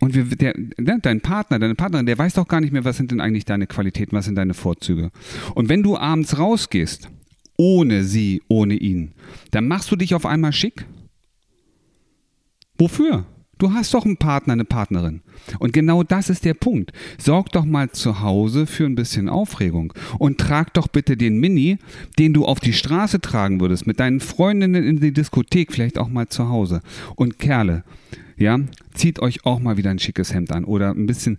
Und 0.00 0.14
wir, 0.14 0.24
der, 0.24 0.54
der, 0.56 0.98
dein 0.98 1.20
Partner, 1.20 1.58
deine 1.58 1.74
Partnerin, 1.74 2.06
der 2.06 2.18
weiß 2.18 2.34
doch 2.34 2.46
gar 2.46 2.60
nicht 2.60 2.72
mehr, 2.72 2.84
was 2.84 2.96
sind 2.96 3.10
denn 3.10 3.20
eigentlich 3.20 3.44
deine 3.44 3.66
Qualitäten, 3.66 4.16
was 4.16 4.26
sind 4.26 4.36
deine 4.36 4.54
Vorzüge. 4.54 5.10
Und 5.54 5.68
wenn 5.68 5.82
du 5.82 5.96
abends 5.96 6.38
rausgehst, 6.38 7.08
ohne 7.56 8.04
sie, 8.04 8.42
ohne 8.48 8.74
ihn, 8.74 9.12
dann 9.50 9.66
machst 9.66 9.90
du 9.90 9.96
dich 9.96 10.14
auf 10.14 10.24
einmal 10.24 10.52
schick. 10.52 10.86
Wofür? 12.78 13.26
Du 13.58 13.72
hast 13.72 13.92
doch 13.92 14.04
einen 14.04 14.16
Partner, 14.16 14.52
eine 14.52 14.64
Partnerin. 14.64 15.20
Und 15.58 15.72
genau 15.72 16.04
das 16.04 16.30
ist 16.30 16.44
der 16.44 16.54
Punkt. 16.54 16.92
Sorg 17.18 17.50
doch 17.50 17.64
mal 17.64 17.90
zu 17.90 18.20
Hause 18.20 18.66
für 18.66 18.84
ein 18.84 18.94
bisschen 18.94 19.28
Aufregung 19.28 19.92
und 20.18 20.38
trag 20.38 20.72
doch 20.74 20.86
bitte 20.86 21.16
den 21.16 21.38
Mini, 21.38 21.78
den 22.18 22.32
du 22.32 22.44
auf 22.44 22.60
die 22.60 22.72
Straße 22.72 23.20
tragen 23.20 23.60
würdest, 23.60 23.86
mit 23.86 23.98
deinen 23.98 24.20
Freundinnen 24.20 24.84
in 24.84 25.00
die 25.00 25.12
Diskothek, 25.12 25.72
vielleicht 25.72 25.98
auch 25.98 26.08
mal 26.08 26.28
zu 26.28 26.48
Hause. 26.48 26.82
Und 27.16 27.38
Kerle, 27.40 27.82
ja, 28.36 28.58
zieht 28.94 29.18
euch 29.20 29.44
auch 29.44 29.58
mal 29.58 29.76
wieder 29.76 29.90
ein 29.90 29.98
schickes 29.98 30.32
Hemd 30.32 30.52
an 30.52 30.64
oder 30.64 30.90
ein 30.90 31.06
bisschen 31.06 31.38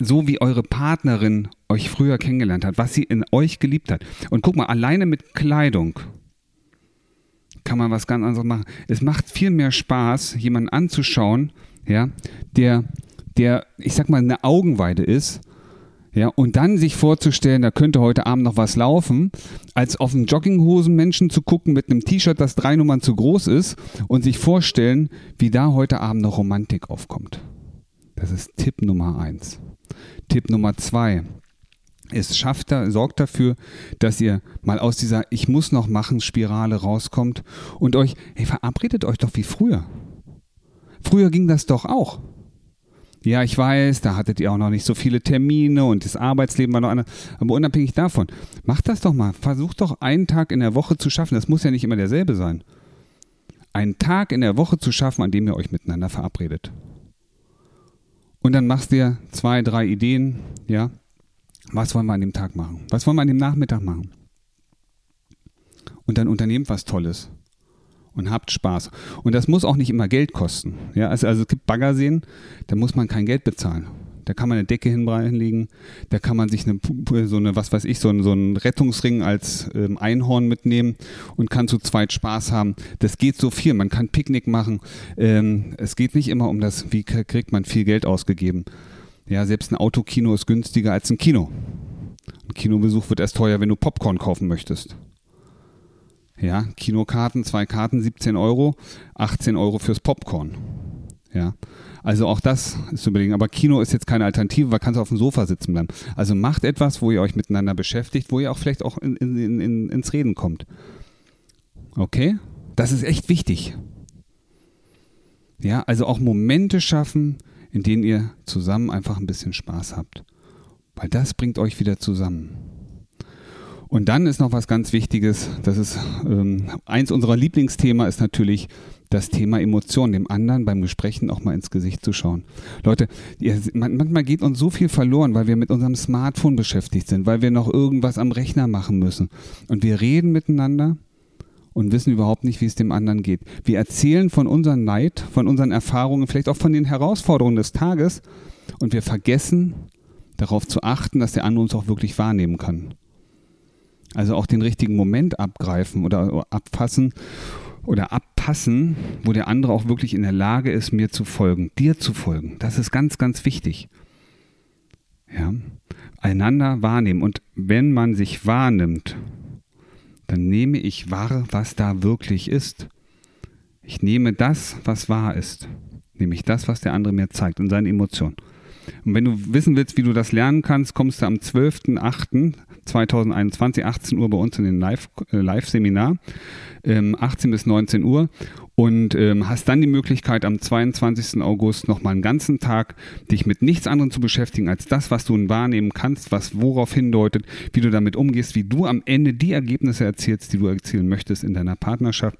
so 0.00 0.26
wie 0.26 0.40
eure 0.40 0.62
Partnerin 0.62 1.48
euch 1.68 1.88
früher 1.88 2.18
kennengelernt 2.18 2.64
hat, 2.64 2.78
was 2.78 2.94
sie 2.94 3.04
in 3.04 3.24
euch 3.30 3.60
geliebt 3.60 3.92
hat. 3.92 4.04
Und 4.30 4.42
guck 4.42 4.56
mal, 4.56 4.66
alleine 4.66 5.06
mit 5.06 5.34
Kleidung 5.34 6.00
kann 7.64 7.78
man 7.78 7.90
was 7.90 8.06
ganz 8.06 8.24
anderes 8.24 8.44
machen. 8.44 8.64
Es 8.88 9.00
macht 9.02 9.28
viel 9.28 9.50
mehr 9.50 9.70
Spaß, 9.70 10.36
jemanden 10.38 10.68
anzuschauen, 10.68 11.52
ja, 11.86 12.08
der, 12.56 12.84
der, 13.36 13.66
ich 13.78 13.94
sag 13.94 14.08
mal, 14.08 14.18
eine 14.18 14.44
Augenweide 14.44 15.02
ist 15.02 15.40
ja, 16.12 16.28
und 16.28 16.56
dann 16.56 16.76
sich 16.76 16.96
vorzustellen, 16.96 17.62
da 17.62 17.70
könnte 17.70 18.00
heute 18.00 18.26
Abend 18.26 18.42
noch 18.42 18.56
was 18.56 18.74
laufen, 18.74 19.30
als 19.74 19.96
auf 19.96 20.12
einen 20.12 20.26
Jogginghosen-Menschen 20.26 21.30
zu 21.30 21.40
gucken 21.40 21.72
mit 21.72 21.88
einem 21.88 22.00
T-Shirt, 22.00 22.40
das 22.40 22.56
drei 22.56 22.74
Nummern 22.74 23.00
zu 23.00 23.14
groß 23.14 23.46
ist 23.46 23.76
und 24.08 24.24
sich 24.24 24.38
vorstellen, 24.38 25.10
wie 25.38 25.50
da 25.50 25.68
heute 25.72 26.00
Abend 26.00 26.22
noch 26.22 26.38
Romantik 26.38 26.90
aufkommt. 26.90 27.40
Das 28.16 28.32
ist 28.32 28.50
Tipp 28.56 28.82
Nummer 28.82 29.18
eins. 29.20 29.60
Tipp 30.28 30.50
Nummer 30.50 30.76
zwei. 30.76 31.22
Es 32.12 32.36
schafft 32.36 32.72
da, 32.72 32.90
sorgt 32.90 33.20
dafür, 33.20 33.56
dass 33.98 34.20
ihr 34.20 34.42
mal 34.62 34.78
aus 34.78 34.96
dieser 34.96 35.22
Ich 35.30 35.48
muss 35.48 35.72
noch 35.72 35.86
machen 35.86 36.20
Spirale 36.20 36.76
rauskommt 36.76 37.42
und 37.78 37.96
euch, 37.96 38.14
hey, 38.34 38.46
verabredet 38.46 39.04
euch 39.04 39.18
doch 39.18 39.30
wie 39.34 39.42
früher. 39.42 39.84
Früher 41.02 41.30
ging 41.30 41.48
das 41.48 41.66
doch 41.66 41.84
auch. 41.84 42.20
Ja, 43.22 43.42
ich 43.42 43.56
weiß, 43.56 44.00
da 44.00 44.16
hattet 44.16 44.40
ihr 44.40 44.50
auch 44.50 44.56
noch 44.56 44.70
nicht 44.70 44.84
so 44.84 44.94
viele 44.94 45.20
Termine 45.20 45.84
und 45.84 46.04
das 46.04 46.16
Arbeitsleben 46.16 46.72
war 46.72 46.80
noch 46.80 46.88
anders. 46.88 47.06
Aber 47.38 47.54
unabhängig 47.54 47.92
davon, 47.92 48.28
macht 48.64 48.88
das 48.88 49.00
doch 49.00 49.12
mal. 49.12 49.34
Versucht 49.34 49.82
doch 49.82 50.00
einen 50.00 50.26
Tag 50.26 50.52
in 50.52 50.60
der 50.60 50.74
Woche 50.74 50.96
zu 50.96 51.10
schaffen. 51.10 51.34
Das 51.34 51.48
muss 51.48 51.62
ja 51.62 51.70
nicht 51.70 51.84
immer 51.84 51.96
derselbe 51.96 52.34
sein. 52.34 52.64
Einen 53.72 53.98
Tag 53.98 54.32
in 54.32 54.40
der 54.40 54.56
Woche 54.56 54.78
zu 54.78 54.90
schaffen, 54.90 55.22
an 55.22 55.30
dem 55.30 55.46
ihr 55.46 55.54
euch 55.54 55.70
miteinander 55.70 56.08
verabredet. 56.08 56.72
Und 58.40 58.52
dann 58.52 58.66
machst 58.66 58.90
dir 58.90 59.18
zwei, 59.30 59.60
drei 59.60 59.86
Ideen, 59.86 60.36
ja. 60.66 60.90
Was 61.72 61.94
wollen 61.94 62.06
wir 62.06 62.14
an 62.14 62.20
dem 62.20 62.32
Tag 62.32 62.56
machen? 62.56 62.80
Was 62.90 63.06
wollen 63.06 63.16
wir 63.16 63.22
an 63.22 63.28
dem 63.28 63.36
Nachmittag 63.36 63.82
machen? 63.82 64.10
Und 66.06 66.18
dann 66.18 66.28
unternehmt 66.28 66.68
was 66.68 66.84
Tolles 66.84 67.30
und 68.14 68.30
habt 68.30 68.50
Spaß. 68.50 68.90
Und 69.22 69.34
das 69.34 69.48
muss 69.48 69.64
auch 69.64 69.76
nicht 69.76 69.90
immer 69.90 70.08
Geld 70.08 70.32
kosten. 70.32 70.74
Ja, 70.94 71.08
also, 71.08 71.26
also 71.26 71.42
es 71.42 71.48
gibt 71.48 71.66
Baggerseen, 71.66 72.22
da 72.66 72.76
muss 72.76 72.94
man 72.94 73.08
kein 73.08 73.26
Geld 73.26 73.44
bezahlen. 73.44 73.86
Da 74.24 74.34
kann 74.34 74.48
man 74.48 74.58
eine 74.58 74.66
Decke 74.66 74.90
hinlegen, 74.90 75.68
da 76.10 76.18
kann 76.18 76.36
man 76.36 76.48
sich 76.48 76.64
eine, 76.66 76.78
so 77.26 77.36
eine, 77.36 77.56
was 77.56 77.72
weiß 77.72 77.84
ich, 77.84 77.98
so 77.98 78.08
einen, 78.08 78.22
so 78.22 78.32
einen 78.32 78.56
Rettungsring 78.56 79.22
als 79.22 79.68
ähm, 79.74 79.98
Einhorn 79.98 80.46
mitnehmen 80.46 80.96
und 81.36 81.50
kann 81.50 81.68
zu 81.68 81.78
zweit 81.78 82.12
Spaß 82.12 82.52
haben. 82.52 82.76
Das 83.00 83.18
geht 83.18 83.36
so 83.36 83.50
viel. 83.50 83.74
Man 83.74 83.88
kann 83.88 84.08
Picknick 84.08 84.46
machen. 84.46 84.80
Ähm, 85.16 85.74
es 85.78 85.96
geht 85.96 86.14
nicht 86.14 86.28
immer 86.28 86.48
um 86.48 86.60
das, 86.60 86.92
wie 86.92 87.02
kriegt 87.02 87.50
man 87.50 87.64
viel 87.64 87.84
Geld 87.84 88.06
ausgegeben. 88.06 88.64
Ja, 89.30 89.46
selbst 89.46 89.70
ein 89.70 89.76
Autokino 89.76 90.34
ist 90.34 90.46
günstiger 90.46 90.92
als 90.92 91.08
ein 91.08 91.16
Kino. 91.16 91.52
Ein 92.48 92.54
Kinobesuch 92.54 93.08
wird 93.10 93.20
erst 93.20 93.36
teuer, 93.36 93.60
wenn 93.60 93.68
du 93.68 93.76
Popcorn 93.76 94.18
kaufen 94.18 94.48
möchtest. 94.48 94.96
Ja, 96.36 96.64
Kinokarten, 96.76 97.44
zwei 97.44 97.64
Karten, 97.64 98.02
17 98.02 98.36
Euro, 98.36 98.74
18 99.14 99.54
Euro 99.54 99.78
fürs 99.78 100.00
Popcorn. 100.00 100.56
Ja, 101.32 101.54
also 102.02 102.26
auch 102.26 102.40
das 102.40 102.76
ist 102.90 103.04
zu 103.04 103.10
überlegen. 103.10 103.32
Aber 103.32 103.46
Kino 103.46 103.80
ist 103.80 103.92
jetzt 103.92 104.08
keine 104.08 104.24
Alternative, 104.24 104.72
weil 104.72 104.80
kannst 104.80 104.96
du 104.96 105.00
auf 105.00 105.10
dem 105.10 105.18
Sofa 105.18 105.46
sitzen 105.46 105.74
bleiben. 105.74 105.88
Also 106.16 106.34
macht 106.34 106.64
etwas, 106.64 107.00
wo 107.00 107.12
ihr 107.12 107.22
euch 107.22 107.36
miteinander 107.36 107.74
beschäftigt, 107.74 108.32
wo 108.32 108.40
ihr 108.40 108.50
auch 108.50 108.58
vielleicht 108.58 108.84
auch 108.84 108.98
in, 108.98 109.14
in, 109.14 109.60
in, 109.60 109.88
ins 109.90 110.12
Reden 110.12 110.34
kommt. 110.34 110.66
Okay? 111.94 112.36
Das 112.74 112.90
ist 112.90 113.04
echt 113.04 113.28
wichtig. 113.28 113.76
Ja, 115.60 115.82
also 115.82 116.06
auch 116.06 116.18
Momente 116.18 116.80
schaffen, 116.80 117.38
in 117.72 117.82
denen 117.82 118.02
ihr 118.02 118.30
zusammen 118.46 118.90
einfach 118.90 119.18
ein 119.18 119.26
bisschen 119.26 119.52
Spaß 119.52 119.96
habt. 119.96 120.24
Weil 120.96 121.08
das 121.08 121.34
bringt 121.34 121.58
euch 121.58 121.80
wieder 121.80 121.98
zusammen. 121.98 122.50
Und 123.88 124.08
dann 124.08 124.26
ist 124.26 124.38
noch 124.38 124.52
was 124.52 124.68
ganz 124.68 124.92
Wichtiges, 124.92 125.48
das 125.64 125.76
ist 125.76 125.98
ähm, 126.24 126.70
eins 126.84 127.10
unserer 127.10 127.36
Lieblingsthema 127.36 128.06
ist 128.06 128.20
natürlich 128.20 128.68
das 129.10 129.28
Thema 129.28 129.60
Emotionen, 129.60 130.12
dem 130.12 130.30
anderen 130.30 130.64
beim 130.64 130.80
Gesprächen 130.80 131.30
auch 131.30 131.42
mal 131.42 131.54
ins 131.54 131.70
Gesicht 131.70 132.04
zu 132.04 132.12
schauen. 132.12 132.44
Leute, 132.84 133.08
ihr, 133.40 133.60
manchmal 133.74 134.22
geht 134.22 134.42
uns 134.42 134.60
so 134.60 134.70
viel 134.70 134.88
verloren, 134.88 135.34
weil 135.34 135.48
wir 135.48 135.56
mit 135.56 135.72
unserem 135.72 135.96
Smartphone 135.96 136.54
beschäftigt 136.54 137.08
sind, 137.08 137.26
weil 137.26 137.42
wir 137.42 137.50
noch 137.50 137.72
irgendwas 137.72 138.18
am 138.18 138.30
Rechner 138.30 138.68
machen 138.68 139.00
müssen. 139.00 139.28
Und 139.66 139.82
wir 139.82 140.00
reden 140.00 140.30
miteinander 140.30 140.96
und 141.72 141.92
wissen 141.92 142.12
überhaupt 142.12 142.44
nicht, 142.44 142.60
wie 142.60 142.66
es 142.66 142.74
dem 142.74 142.92
anderen 142.92 143.22
geht. 143.22 143.40
Wir 143.64 143.78
erzählen 143.78 144.30
von 144.30 144.46
unserem 144.46 144.84
Neid, 144.84 145.20
von 145.20 145.46
unseren 145.46 145.72
Erfahrungen, 145.72 146.26
vielleicht 146.26 146.48
auch 146.48 146.56
von 146.56 146.72
den 146.72 146.84
Herausforderungen 146.84 147.56
des 147.56 147.72
Tages 147.72 148.22
und 148.80 148.92
wir 148.92 149.02
vergessen 149.02 149.74
darauf 150.36 150.66
zu 150.66 150.82
achten, 150.82 151.18
dass 151.18 151.32
der 151.32 151.44
andere 151.44 151.62
uns 151.62 151.74
auch 151.74 151.86
wirklich 151.86 152.18
wahrnehmen 152.18 152.58
kann. 152.58 152.94
Also 154.14 154.34
auch 154.34 154.46
den 154.46 154.62
richtigen 154.62 154.96
Moment 154.96 155.38
abgreifen 155.38 156.04
oder 156.04 156.46
abfassen 156.50 157.12
oder 157.84 158.12
abpassen, 158.12 158.96
wo 159.24 159.32
der 159.32 159.48
andere 159.48 159.72
auch 159.72 159.88
wirklich 159.88 160.14
in 160.14 160.22
der 160.22 160.32
Lage 160.32 160.72
ist, 160.72 160.92
mir 160.92 161.10
zu 161.10 161.24
folgen, 161.24 161.70
dir 161.78 161.98
zu 161.98 162.12
folgen. 162.12 162.56
Das 162.58 162.78
ist 162.78 162.90
ganz, 162.90 163.18
ganz 163.18 163.44
wichtig. 163.44 163.88
Ja. 165.32 165.54
einander 166.20 166.82
wahrnehmen. 166.82 167.22
Und 167.22 167.40
wenn 167.54 167.92
man 167.92 168.14
sich 168.14 168.44
wahrnimmt, 168.46 169.16
dann 170.30 170.48
nehme 170.48 170.78
ich 170.78 171.10
wahr, 171.10 171.44
was 171.50 171.74
da 171.74 172.04
wirklich 172.04 172.48
ist. 172.48 172.86
Ich 173.82 174.00
nehme 174.00 174.32
das, 174.32 174.76
was 174.84 175.08
wahr 175.08 175.34
ist. 175.34 175.68
Nämlich 176.14 176.44
das, 176.44 176.68
was 176.68 176.80
der 176.80 176.92
andere 176.92 177.12
mir 177.12 177.30
zeigt 177.30 177.58
und 177.58 177.68
seine 177.68 177.88
Emotionen. 177.88 178.36
Und 179.04 179.14
wenn 179.14 179.24
du 179.24 179.38
wissen 179.52 179.76
willst, 179.76 179.96
wie 179.96 180.02
du 180.02 180.12
das 180.12 180.32
lernen 180.32 180.62
kannst, 180.62 180.94
kommst 180.94 181.22
du 181.22 181.26
am 181.26 181.34
12.08.2021, 181.34 183.84
18 183.84 184.18
Uhr 184.18 184.28
bei 184.28 184.38
uns 184.38 184.58
in 184.58 184.64
den 184.64 184.82
äh, 184.82 184.96
Live-Seminar, 185.30 186.16
ähm, 186.84 187.16
18 187.18 187.50
bis 187.50 187.66
19 187.66 188.04
Uhr 188.04 188.28
und 188.74 189.14
ähm, 189.14 189.48
hast 189.48 189.68
dann 189.68 189.80
die 189.82 189.86
Möglichkeit, 189.86 190.46
am 190.46 190.60
22. 190.60 191.40
August 191.42 191.88
nochmal 191.88 192.12
einen 192.12 192.22
ganzen 192.22 192.60
Tag 192.60 192.94
dich 193.30 193.44
mit 193.44 193.60
nichts 193.60 193.86
anderem 193.86 194.10
zu 194.10 194.20
beschäftigen, 194.20 194.70
als 194.70 194.86
das, 194.86 195.10
was 195.10 195.26
du 195.26 195.50
wahrnehmen 195.50 195.92
kannst, 195.92 196.32
was 196.32 196.58
worauf 196.58 196.94
hindeutet, 196.94 197.44
wie 197.74 197.82
du 197.82 197.90
damit 197.90 198.16
umgehst, 198.16 198.54
wie 198.54 198.64
du 198.64 198.86
am 198.86 199.02
Ende 199.04 199.34
die 199.34 199.52
Ergebnisse 199.52 200.04
erzielst, 200.04 200.50
die 200.52 200.58
du 200.58 200.68
erzielen 200.68 201.08
möchtest 201.08 201.44
in 201.44 201.52
deiner 201.52 201.76
Partnerschaft. 201.76 202.38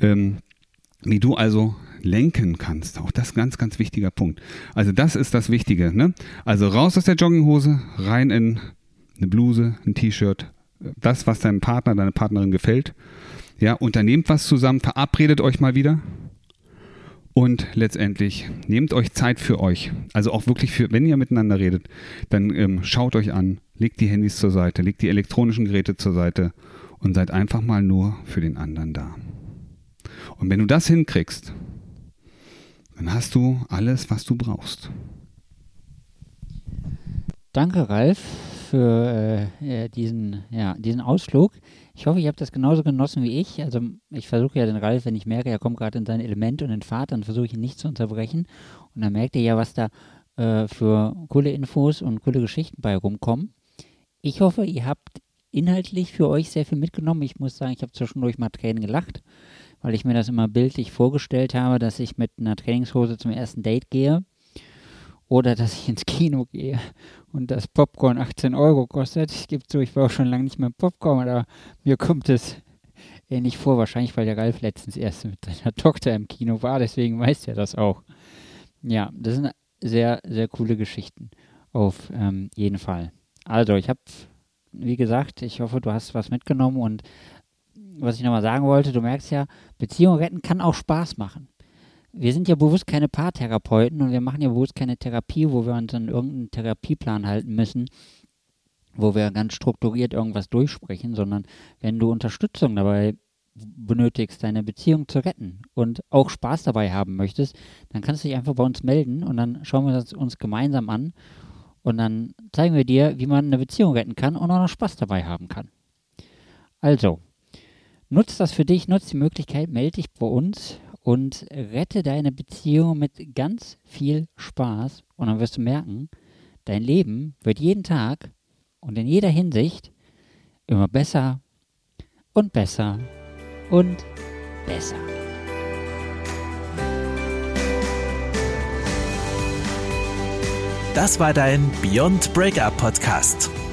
Ähm, 0.00 0.36
wie 1.04 1.20
du 1.20 1.34
also 1.34 1.74
lenken 2.02 2.58
kannst. 2.58 2.98
Auch 2.98 3.10
das 3.10 3.28
ist 3.28 3.36
ein 3.36 3.40
ganz, 3.40 3.58
ganz 3.58 3.78
wichtiger 3.78 4.10
Punkt. 4.10 4.40
Also 4.74 4.92
das 4.92 5.16
ist 5.16 5.34
das 5.34 5.50
Wichtige. 5.50 5.96
Ne? 5.96 6.14
Also 6.44 6.68
raus 6.68 6.98
aus 6.98 7.04
der 7.04 7.14
Jogginghose, 7.14 7.80
rein 7.96 8.30
in 8.30 8.60
eine 9.16 9.28
Bluse, 9.28 9.76
ein 9.86 9.94
T-Shirt, 9.94 10.52
das, 11.00 11.26
was 11.26 11.40
deinem 11.40 11.60
Partner, 11.60 11.94
deiner 11.94 12.12
Partnerin 12.12 12.50
gefällt. 12.50 12.94
Ja, 13.58 13.74
unternehmt 13.74 14.28
was 14.28 14.46
zusammen, 14.46 14.80
verabredet 14.80 15.40
euch 15.40 15.60
mal 15.60 15.74
wieder. 15.74 16.00
Und 17.34 17.68
letztendlich 17.74 18.50
nehmt 18.66 18.92
euch 18.92 19.12
Zeit 19.12 19.40
für 19.40 19.60
euch. 19.60 19.92
Also 20.12 20.32
auch 20.32 20.46
wirklich 20.46 20.72
für, 20.72 20.90
wenn 20.90 21.06
ihr 21.06 21.16
miteinander 21.16 21.58
redet, 21.58 21.88
dann 22.28 22.54
ähm, 22.54 22.80
schaut 22.82 23.16
euch 23.16 23.32
an, 23.32 23.58
legt 23.76 24.00
die 24.00 24.08
Handys 24.08 24.36
zur 24.36 24.50
Seite, 24.50 24.82
legt 24.82 25.00
die 25.00 25.08
elektronischen 25.08 25.64
Geräte 25.64 25.96
zur 25.96 26.12
Seite 26.12 26.52
und 26.98 27.14
seid 27.14 27.30
einfach 27.30 27.62
mal 27.62 27.82
nur 27.82 28.16
für 28.24 28.42
den 28.42 28.58
anderen 28.58 28.92
da. 28.92 29.14
Und 30.38 30.50
wenn 30.50 30.60
du 30.60 30.66
das 30.66 30.86
hinkriegst, 30.86 31.52
dann 32.96 33.12
hast 33.12 33.34
du 33.34 33.60
alles, 33.68 34.10
was 34.10 34.24
du 34.24 34.36
brauchst. 34.36 34.90
Danke, 37.52 37.88
Ralf, 37.88 38.18
für 38.72 39.48
äh, 39.60 39.90
diesen, 39.90 40.44
ja, 40.50 40.74
diesen 40.78 41.02
Ausflug. 41.02 41.52
Ich 41.94 42.06
hoffe, 42.06 42.20
ihr 42.20 42.28
habt 42.28 42.40
das 42.40 42.52
genauso 42.52 42.82
genossen 42.82 43.22
wie 43.22 43.38
ich. 43.38 43.62
Also 43.62 43.80
ich 44.08 44.28
versuche 44.28 44.58
ja 44.58 44.64
den 44.64 44.76
Ralf, 44.76 45.04
wenn 45.04 45.14
ich 45.14 45.26
merke, 45.26 45.50
er 45.50 45.58
kommt 45.58 45.76
gerade 45.76 45.98
in 45.98 46.06
sein 46.06 46.20
Element 46.20 46.62
und 46.62 46.70
in 46.70 46.80
Fahrt, 46.80 47.12
dann 47.12 47.22
versuche 47.22 47.44
ich 47.44 47.52
ihn 47.52 47.60
nicht 47.60 47.78
zu 47.78 47.88
unterbrechen. 47.88 48.46
Und 48.94 49.02
dann 49.02 49.12
merkt 49.12 49.36
ihr 49.36 49.42
ja, 49.42 49.58
was 49.58 49.74
da 49.74 49.88
äh, 50.36 50.66
für 50.68 51.14
coole 51.28 51.50
Infos 51.50 52.00
und 52.00 52.22
coole 52.22 52.40
Geschichten 52.40 52.80
bei 52.80 52.96
rumkommen. 52.96 53.52
Ich 54.22 54.40
hoffe, 54.40 54.64
ihr 54.64 54.86
habt 54.86 55.20
inhaltlich 55.50 56.12
für 56.12 56.28
euch 56.28 56.48
sehr 56.48 56.64
viel 56.64 56.78
mitgenommen. 56.78 57.20
Ich 57.20 57.38
muss 57.38 57.58
sagen, 57.58 57.72
ich 57.72 57.82
habe 57.82 57.92
zwischendurch 57.92 58.38
mal 58.38 58.48
Tränen 58.48 58.80
gelacht 58.80 59.22
weil 59.82 59.94
ich 59.94 60.04
mir 60.04 60.14
das 60.14 60.28
immer 60.28 60.48
bildlich 60.48 60.92
vorgestellt 60.92 61.54
habe, 61.54 61.78
dass 61.78 61.98
ich 61.98 62.16
mit 62.16 62.30
einer 62.38 62.56
Trainingshose 62.56 63.18
zum 63.18 63.30
ersten 63.30 63.62
Date 63.62 63.90
gehe 63.90 64.24
oder 65.28 65.54
dass 65.54 65.74
ich 65.74 65.88
ins 65.88 66.06
Kino 66.06 66.46
gehe 66.46 66.78
und 67.32 67.50
das 67.50 67.66
Popcorn 67.66 68.18
18 68.18 68.54
Euro 68.54 68.86
kostet. 68.86 69.32
Ich 69.32 69.48
gebe 69.48 69.66
zu, 69.66 69.80
ich 69.80 69.94
war 69.96 70.06
auch 70.06 70.10
schon 70.10 70.26
lange 70.26 70.44
nicht 70.44 70.58
mehr 70.58 70.70
Popcorn, 70.70 71.28
aber 71.28 71.46
mir 71.84 71.96
kommt 71.96 72.28
es 72.28 72.56
ähnlich 73.28 73.56
vor, 73.56 73.78
wahrscheinlich 73.78 74.16
weil 74.16 74.26
der 74.26 74.36
Ralf 74.36 74.60
letztens 74.60 74.96
erst 74.96 75.24
mit 75.24 75.44
seiner 75.44 75.72
Tochter 75.76 76.14
im 76.14 76.28
Kino 76.28 76.62
war, 76.62 76.78
deswegen 76.78 77.18
weiß 77.18 77.48
er 77.48 77.54
das 77.54 77.74
auch. 77.74 78.02
Ja, 78.82 79.10
das 79.14 79.34
sind 79.36 79.50
sehr, 79.80 80.20
sehr 80.24 80.48
coole 80.48 80.76
Geschichten. 80.76 81.30
Auf 81.72 82.10
ähm, 82.12 82.50
jeden 82.54 82.78
Fall. 82.78 83.12
Also, 83.44 83.74
ich 83.76 83.88
habe, 83.88 84.00
wie 84.72 84.96
gesagt, 84.96 85.42
ich 85.42 85.60
hoffe, 85.60 85.80
du 85.80 85.90
hast 85.90 86.14
was 86.14 86.30
mitgenommen 86.30 86.76
und 86.76 87.02
was 87.98 88.16
ich 88.16 88.22
nochmal 88.22 88.42
sagen 88.42 88.64
wollte, 88.64 88.92
du 88.92 89.00
merkst 89.00 89.30
ja, 89.30 89.46
Beziehung 89.78 90.16
retten 90.16 90.42
kann 90.42 90.60
auch 90.60 90.74
Spaß 90.74 91.16
machen. 91.16 91.48
Wir 92.12 92.32
sind 92.32 92.48
ja 92.48 92.56
bewusst 92.56 92.86
keine 92.86 93.08
Paartherapeuten 93.08 94.02
und 94.02 94.10
wir 94.10 94.20
machen 94.20 94.42
ja 94.42 94.50
bewusst 94.50 94.74
keine 94.74 94.96
Therapie, 94.98 95.50
wo 95.50 95.64
wir 95.64 95.74
uns 95.74 95.94
an 95.94 96.08
irgendeinen 96.08 96.50
Therapieplan 96.50 97.26
halten 97.26 97.54
müssen, 97.54 97.88
wo 98.94 99.14
wir 99.14 99.30
ganz 99.30 99.54
strukturiert 99.54 100.12
irgendwas 100.12 100.50
durchsprechen, 100.50 101.14
sondern 101.14 101.44
wenn 101.80 101.98
du 101.98 102.10
Unterstützung 102.10 102.76
dabei 102.76 103.14
benötigst, 103.54 104.42
deine 104.42 104.62
Beziehung 104.62 105.08
zu 105.08 105.20
retten 105.20 105.62
und 105.74 106.02
auch 106.10 106.30
Spaß 106.30 106.64
dabei 106.64 106.92
haben 106.92 107.16
möchtest, 107.16 107.56
dann 107.90 108.02
kannst 108.02 108.24
du 108.24 108.28
dich 108.28 108.36
einfach 108.36 108.54
bei 108.54 108.64
uns 108.64 108.82
melden 108.82 109.22
und 109.24 109.36
dann 109.36 109.64
schauen 109.64 109.86
wir 109.86 109.92
das 109.92 110.12
uns 110.12 110.38
gemeinsam 110.38 110.88
an 110.88 111.12
und 111.82 111.98
dann 111.98 112.34
zeigen 112.52 112.74
wir 112.74 112.84
dir, 112.84 113.18
wie 113.18 113.26
man 113.26 113.46
eine 113.46 113.58
Beziehung 113.58 113.92
retten 113.92 114.14
kann 114.14 114.36
und 114.36 114.50
auch 114.50 114.58
noch 114.58 114.68
Spaß 114.68 114.96
dabei 114.96 115.24
haben 115.24 115.48
kann. 115.48 115.70
Also, 116.80 117.20
Nutz 118.12 118.36
das 118.36 118.52
für 118.52 118.66
dich, 118.66 118.88
nutz 118.88 119.06
die 119.06 119.16
Möglichkeit, 119.16 119.70
melde 119.70 119.92
dich 119.92 120.10
bei 120.10 120.26
uns 120.26 120.78
und 121.00 121.46
rette 121.50 122.02
deine 122.02 122.30
Beziehung 122.30 122.98
mit 122.98 123.34
ganz 123.34 123.78
viel 123.84 124.28
Spaß. 124.36 125.02
Und 125.16 125.28
dann 125.28 125.40
wirst 125.40 125.56
du 125.56 125.62
merken, 125.62 126.10
dein 126.66 126.82
Leben 126.82 127.36
wird 127.40 127.58
jeden 127.58 127.84
Tag 127.84 128.30
und 128.80 128.98
in 128.98 129.06
jeder 129.06 129.30
Hinsicht 129.30 129.92
immer 130.66 130.88
besser 130.88 131.40
und 132.34 132.52
besser 132.52 132.98
und 133.70 134.04
besser. 134.66 134.98
Das 140.94 141.18
war 141.18 141.32
dein 141.32 141.70
Beyond 141.80 142.34
Breakup 142.34 142.76
Podcast. 142.76 143.50